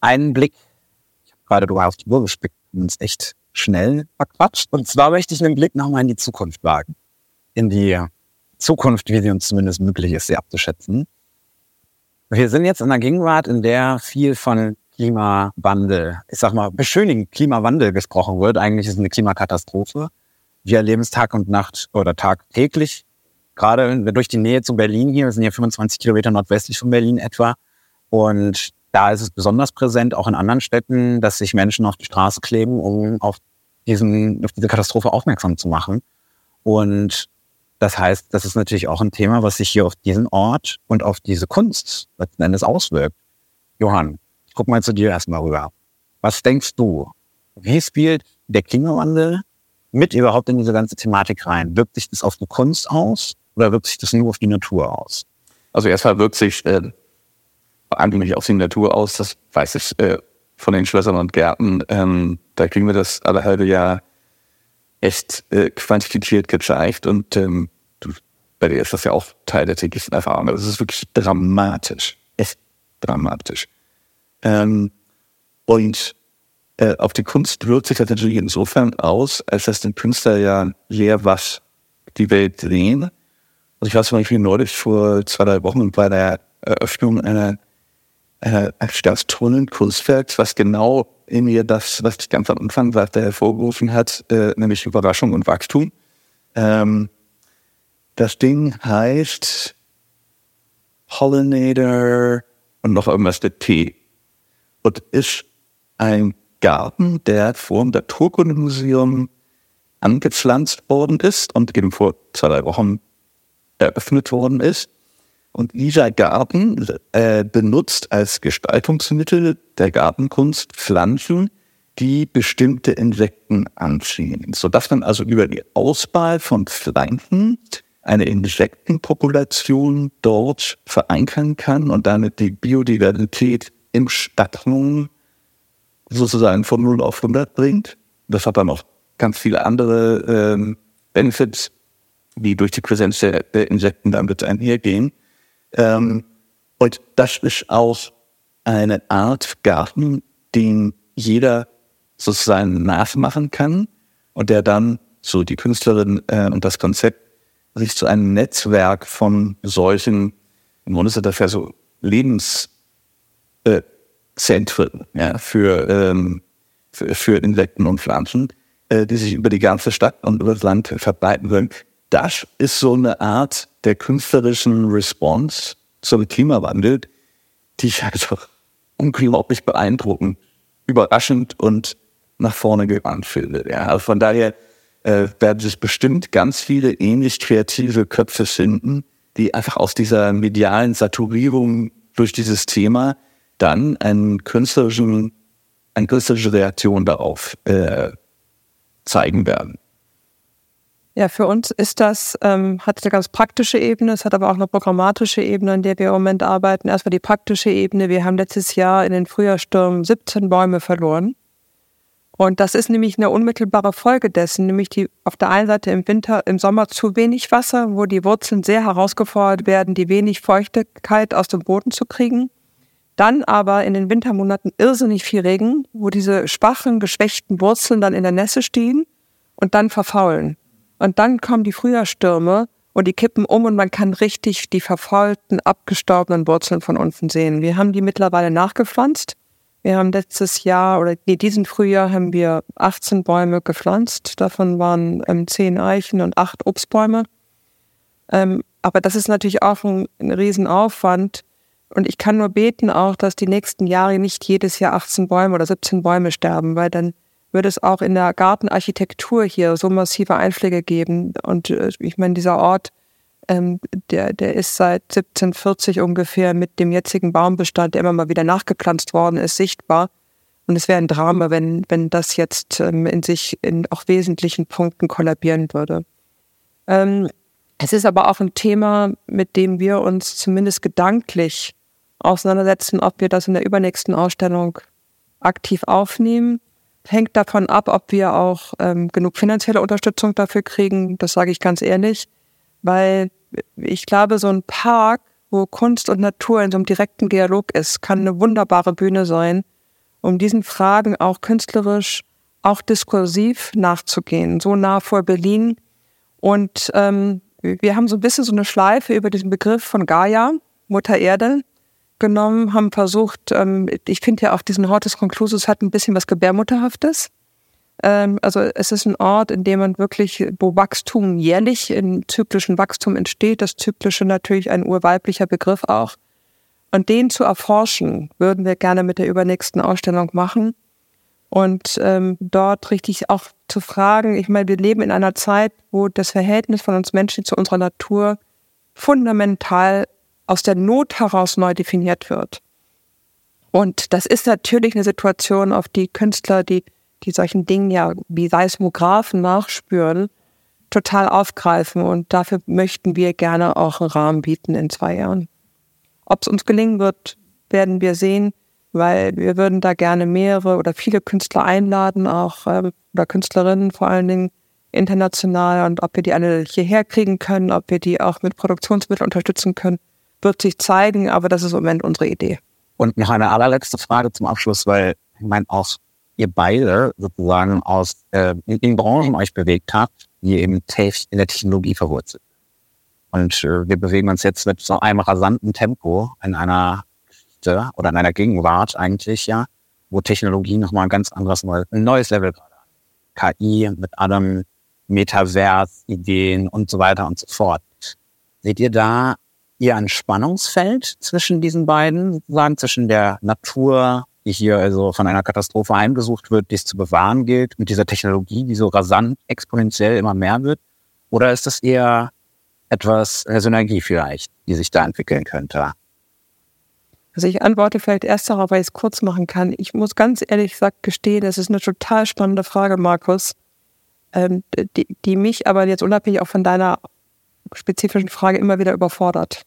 [0.00, 0.54] Einen Blick,
[1.50, 4.68] gerade du hast gespickt, uns echt schnell verquatscht.
[4.70, 6.94] Und zwar möchte ich einen Blick nochmal in die Zukunft wagen.
[7.54, 7.98] In die
[8.58, 11.06] Zukunft, wie sie uns zumindest möglich ist, sie abzuschätzen.
[12.30, 17.32] Wir sind jetzt in einer Gegenwart, in der viel von Klimawandel, ich sag mal, beschönigend
[17.32, 18.56] Klimawandel gesprochen wird.
[18.56, 20.08] Eigentlich ist es eine Klimakatastrophe.
[20.62, 23.04] Wir erleben es Tag und Nacht oder tagtäglich.
[23.56, 27.18] Gerade durch die Nähe zu Berlin hier, wir sind ja 25 Kilometer nordwestlich von Berlin
[27.18, 27.54] etwa.
[28.10, 32.04] Und da ist es besonders präsent, auch in anderen Städten, dass sich Menschen auf die
[32.04, 33.36] Straße kleben, um auf,
[33.86, 36.02] diesen, auf diese Katastrophe aufmerksam zu machen.
[36.62, 37.28] Und
[37.78, 41.02] das heißt, das ist natürlich auch ein Thema, was sich hier auf diesen Ort und
[41.02, 43.16] auf diese Kunst letzten Endes auswirkt.
[43.78, 45.72] Johann, ich guck mal zu dir erstmal rüber.
[46.20, 47.10] Was denkst du?
[47.54, 49.40] Wie spielt der Klimawandel
[49.92, 51.76] mit überhaupt in diese ganze Thematik rein?
[51.76, 54.98] Wirkt sich das auf die Kunst aus oder wirkt sich das nur auf die Natur
[54.98, 55.24] aus?
[55.72, 56.92] Also erstmal wirkt sich äh,
[57.90, 60.18] eigentlich auf die Natur aus, das weiß ich äh,
[60.56, 61.82] von den Schlössern und Gärten.
[61.88, 64.02] Ähm, da kriegen wir das alle halbe Jahr
[65.00, 67.70] echt äh, quantifiziert gezeigt und ähm,
[68.00, 68.12] du,
[68.58, 70.46] bei dir ist das ja auch Teil der täglichen Erfahrung.
[70.46, 72.18] Das ist wirklich dramatisch.
[72.36, 72.58] Echt
[73.00, 73.66] dramatisch.
[74.42, 74.90] Ähm,
[75.64, 76.14] und
[76.76, 80.70] äh, auf die Kunst wirkt sich das natürlich insofern aus, als dass den Künstler ja
[80.88, 81.62] sehr was
[82.16, 83.04] die Welt drehen.
[83.04, 87.58] Also ich war zum Beispiel neulich vor zwei, drei Wochen bei der Eröffnung einer,
[88.40, 88.72] einer
[89.02, 93.92] ganz tollen Kunstwerks, was genau in mir das, was ich ganz am Anfang sagte, hervorgerufen
[93.92, 95.92] hat, äh, nämlich Überraschung und Wachstum.
[96.54, 97.08] Ähm,
[98.16, 99.74] das Ding heißt
[101.06, 102.42] Pollinator
[102.82, 103.96] und noch irgendwas mit T.
[104.82, 105.44] Und ist
[105.98, 109.28] ein Garten, der vor dem Naturkundemuseum
[110.00, 113.00] angepflanzt worden ist und eben vor zwei, drei Wochen
[113.78, 114.90] eröffnet worden ist.
[115.52, 121.50] Und dieser Garten äh, benutzt als Gestaltungsmittel der Gartenkunst Pflanzen,
[121.98, 127.58] die bestimmte Insekten anziehen, sodass man also über die Auswahl von Pflanzen
[128.02, 135.10] eine Insektenpopulation dort verankern kann und damit die Biodiversität im Stadtraum
[136.08, 137.98] sozusagen von 0 auf 100 bringt.
[138.28, 138.84] Das hat dann noch
[139.18, 140.78] ganz viele andere ähm,
[141.12, 141.72] Benefits,
[142.36, 145.12] die durch die Präsenz der Insekten damit einhergehen.
[145.74, 146.24] Ähm,
[146.78, 148.12] und das ist auch
[148.64, 150.22] eine Art Garten,
[150.54, 151.68] den jeder
[152.16, 153.88] sozusagen nachmachen kann
[154.32, 157.20] und der dann, so die Künstlerin äh, und das Konzept,
[157.74, 160.32] sich zu einem Netzwerk von solchen,
[160.86, 162.70] im Grunde sind das ja so Lebens,
[163.64, 163.82] äh,
[165.12, 166.42] ja, für, ähm,
[166.92, 168.48] für, für Insekten und Pflanzen,
[168.88, 171.68] äh, die sich über die ganze Stadt und über das Land verbreiten würden.
[172.08, 177.00] Das ist so eine Art der künstlerischen Response zum Klimawandel,
[177.80, 178.36] die ich also
[178.96, 180.38] unglaublich beeindruckend,
[180.86, 181.96] überraschend und
[182.38, 183.64] nach vorne gewandt finde.
[183.68, 184.54] Ja, also von daher
[185.02, 189.04] äh, werden sich bestimmt ganz viele ähnlich kreative Köpfe finden,
[189.36, 193.16] die einfach aus dieser medialen Saturierung durch dieses Thema
[193.58, 195.32] dann einen künstlerischen,
[195.94, 198.10] eine künstlerische Reaktion darauf äh,
[199.04, 199.78] zeigen werden.
[201.20, 204.54] Ja, für uns ist das, ähm, hat eine ganz praktische Ebene, es hat aber auch
[204.54, 206.88] eine programmatische Ebene, an der wir im Moment arbeiten.
[206.88, 208.08] Erstmal die praktische Ebene.
[208.08, 211.36] Wir haben letztes Jahr in den Frühjahrstürmen 17 Bäume verloren.
[212.38, 216.08] Und das ist nämlich eine unmittelbare Folge dessen, nämlich die auf der einen Seite im
[216.08, 221.34] Winter, im Sommer zu wenig Wasser, wo die Wurzeln sehr herausgefordert werden, die wenig Feuchtigkeit
[221.34, 222.48] aus dem Boden zu kriegen.
[223.16, 228.22] Dann aber in den Wintermonaten irrsinnig viel Regen, wo diese schwachen, geschwächten Wurzeln dann in
[228.22, 229.04] der Nässe stehen
[229.54, 230.56] und dann verfaulen.
[231.00, 235.58] Und dann kommen die Frühjahrsstürme und die kippen um und man kann richtig die verfaulten,
[235.60, 237.62] abgestorbenen Wurzeln von unten sehen.
[237.62, 239.32] Wir haben die mittlerweile nachgepflanzt
[239.82, 244.38] Wir haben letztes Jahr oder nee, diesen Frühjahr haben wir 18 Bäume gepflanzt.
[244.42, 247.24] Davon waren ähm, 10 Eichen und 8 Obstbäume.
[248.30, 251.40] Ähm, aber das ist natürlich auch ein, ein Riesenaufwand.
[251.94, 255.54] Und ich kann nur beten auch, dass die nächsten Jahre nicht jedes Jahr 18 Bäume
[255.54, 257.14] oder 17 Bäume sterben, weil dann
[257.52, 261.32] würde es auch in der Gartenarchitektur hier so massive Einschläge geben.
[261.42, 262.90] Und äh, ich meine, dieser Ort
[263.50, 263.80] ähm,
[264.10, 269.12] der, der ist seit 1740 ungefähr mit dem jetzigen Baumbestand, der immer mal wieder nachgepflanzt
[269.12, 270.10] worden ist, sichtbar.
[270.68, 274.66] Und es wäre ein Drama, wenn, wenn das jetzt ähm, in sich in auch wesentlichen
[274.66, 276.04] Punkten kollabieren würde.
[276.86, 277.28] Ähm,
[277.78, 281.74] es ist aber auch ein Thema, mit dem wir uns zumindest gedanklich
[282.20, 284.78] auseinandersetzen, ob wir das in der übernächsten Ausstellung
[285.40, 286.60] aktiv aufnehmen.
[287.08, 291.16] Hängt davon ab, ob wir auch ähm, genug finanzielle Unterstützung dafür kriegen.
[291.18, 292.28] Das sage ich ganz ehrlich,
[292.82, 293.30] weil
[293.76, 298.02] ich glaube, so ein Park, wo Kunst und Natur in so einem direkten Dialog ist,
[298.02, 299.64] kann eine wunderbare Bühne sein,
[300.20, 302.22] um diesen Fragen auch künstlerisch,
[302.62, 304.60] auch diskursiv nachzugehen.
[304.60, 305.76] So nah vor Berlin.
[306.40, 310.52] Und ähm, wir haben so ein bisschen so eine Schleife über diesen Begriff von Gaia,
[310.88, 311.62] Mutter Erde,
[312.20, 316.28] genommen, haben versucht, ähm, ich finde ja auch diesen Hortus Conclusus hat ein bisschen was
[316.28, 317.30] Gebärmutterhaftes.
[318.02, 322.78] Ähm, also es ist ein Ort, in dem man wirklich, wo Wachstum jährlich in zyklischen
[322.78, 326.14] Wachstum entsteht, das Zyklische natürlich ein urweiblicher Begriff auch.
[326.92, 330.74] Und den zu erforschen, würden wir gerne mit der übernächsten Ausstellung machen.
[331.48, 336.08] Und ähm, dort richtig auch zu fragen, ich meine, wir leben in einer Zeit, wo
[336.08, 338.38] das Verhältnis von uns Menschen zu unserer Natur
[338.94, 340.06] fundamental
[340.50, 342.60] aus der Not heraus neu definiert wird.
[343.70, 346.84] Und das ist natürlich eine Situation, auf die Künstler, die
[347.22, 350.28] die solchen Dingen ja wie Seismographen nachspüren,
[350.90, 352.02] total aufgreifen.
[352.02, 355.48] Und dafür möchten wir gerne auch einen Rahmen bieten in zwei Jahren.
[356.24, 357.36] Ob es uns gelingen wird,
[357.68, 358.52] werden wir sehen,
[358.92, 364.08] weil wir würden da gerne mehrere oder viele Künstler einladen, auch äh, oder Künstlerinnen vor
[364.08, 364.50] allen Dingen
[364.90, 365.86] international.
[365.86, 369.76] Und ob wir die alle hierher kriegen können, ob wir die auch mit Produktionsmitteln unterstützen
[369.76, 369.98] können,
[370.42, 371.28] wird sich zeigen.
[371.28, 372.58] Aber das ist im Moment unsere Idee.
[372.96, 375.96] Und noch eine allerletzte Frage zum Abschluss, weil ich meine, auch
[376.36, 381.46] ihr beide sozusagen aus äh, in, in Branchen euch bewegt habt, die eben in der
[381.46, 382.42] Technologie verwurzelt.
[383.30, 388.10] Und äh, wir bewegen uns jetzt mit so einem rasanten Tempo in einer Geschichte oder
[388.10, 389.66] in einer Gegenwart eigentlich, ja,
[390.08, 393.56] wo Technologie nochmal ein ganz anderes, ein neues Level gerade hat.
[393.58, 394.64] KI mit allem
[395.06, 397.82] Metavers, Ideen und so weiter und so fort.
[398.62, 399.36] Seht ihr da
[399.80, 405.42] eher ein Spannungsfeld zwischen diesen beiden, sozusagen zwischen der Natur die hier also von einer
[405.42, 410.16] Katastrophe heimgesucht wird, die es zu bewahren gilt, mit dieser Technologie, die so rasant exponentiell
[410.16, 410.80] immer mehr wird?
[411.30, 412.30] Oder ist das eher
[412.88, 415.92] etwas, eine Synergie vielleicht, die sich da entwickeln könnte?
[417.34, 419.74] Also ich antworte vielleicht erst darauf, weil ich es kurz machen kann.
[419.76, 423.52] Ich muss ganz ehrlich gesagt gestehen, das ist eine total spannende Frage, Markus,
[424.32, 424.64] ähm,
[424.96, 426.98] die, die mich aber jetzt unabhängig auch von deiner
[427.72, 429.62] spezifischen Frage immer wieder überfordert.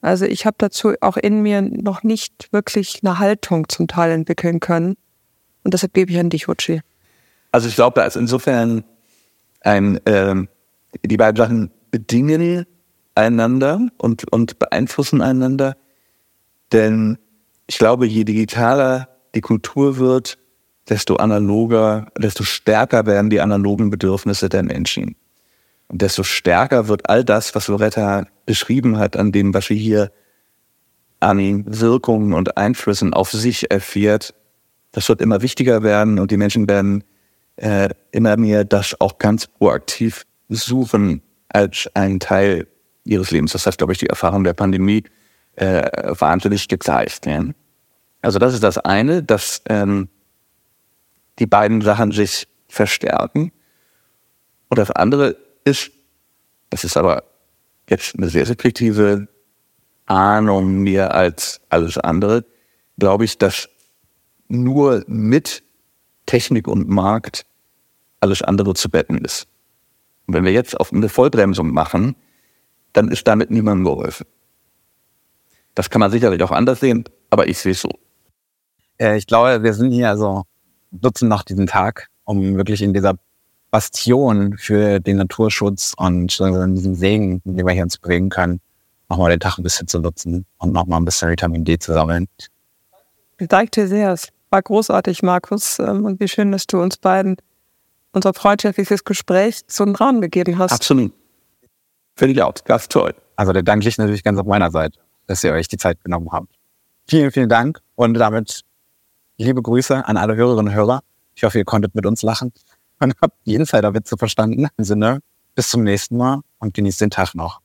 [0.00, 4.60] Also ich habe dazu auch in mir noch nicht wirklich eine Haltung zum Teil entwickeln
[4.60, 4.96] können.
[5.62, 6.80] Und deshalb gebe ich an dich, Hutschi.
[7.52, 8.84] Also ich glaube, ist insofern
[9.60, 10.48] ein, ähm,
[11.04, 12.66] die beiden Sachen bedingen
[13.14, 15.76] einander und, und beeinflussen einander.
[16.72, 17.18] Denn
[17.66, 20.38] ich glaube, je digitaler die Kultur wird,
[20.88, 25.16] desto analoger, desto stärker werden die analogen Bedürfnisse der Menschen.
[25.90, 30.12] Und desto stärker wird all das, was Loretta beschrieben hat, an dem, was sie hier
[31.18, 34.32] an Wirkungen und Einflüssen auf sich erfährt,
[34.92, 37.02] das wird immer wichtiger werden und die Menschen werden
[37.56, 42.68] äh, immer mehr das auch ganz proaktiv suchen als einen Teil
[43.02, 43.50] ihres Lebens.
[43.50, 45.02] Das hat, glaube ich, die Erfahrung der Pandemie
[45.56, 47.26] äh, wahnsinnig gezeigt.
[47.26, 47.44] Ja.
[48.22, 50.08] Also das ist das eine, dass ähm,
[51.40, 53.50] die beiden Sachen sich verstärken.
[54.68, 55.90] Und das andere ist,
[56.70, 57.24] das ist aber
[57.88, 59.28] jetzt eine sehr subjektive
[60.06, 62.44] Ahnung mehr als alles andere,
[62.98, 63.68] glaube ich, dass
[64.48, 65.62] nur mit
[66.26, 67.46] Technik und Markt
[68.20, 69.46] alles andere zu betten ist.
[70.26, 72.16] Und wenn wir jetzt auf eine Vollbremsung machen,
[72.92, 74.26] dann ist damit niemandem geholfen.
[75.74, 77.90] Das kann man sicherlich auch anders sehen, aber ich sehe es so.
[78.98, 80.44] Äh, ich glaube, wir sind hier also
[80.90, 83.14] nutzen noch diesen Tag, um wirklich in dieser
[83.70, 88.60] Bastion für den Naturschutz und diesen Segen, dem wir hier uns bewegen können,
[89.08, 92.26] nochmal den Tag ein bisschen zu nutzen und nochmal ein bisschen Vitamin D zu sammeln.
[93.38, 94.12] Ich danke dir sehr.
[94.12, 95.78] Es war großartig, Markus.
[95.78, 97.36] Ähm, und wie schön, dass du uns beiden
[98.12, 100.72] unser freundschaftliches Gespräch so einen Rahmen gegeben hast.
[100.72, 101.12] Absolut.
[102.16, 103.14] Finde ich auch ganz toll.
[103.36, 106.28] Also der Dank liegt natürlich ganz auf meiner Seite, dass ihr euch die Zeit genommen
[106.32, 106.48] habt.
[107.06, 108.62] Vielen, vielen Dank und damit
[109.38, 111.00] liebe Grüße an alle Hörerinnen und Hörer.
[111.34, 112.52] Ich hoffe, ihr konntet mit uns lachen
[113.00, 114.68] und habt die Insider-Witze verstanden.
[114.76, 115.20] Im Sinne,
[115.56, 117.58] bis zum nächsten Mal und genießt den Tag noch.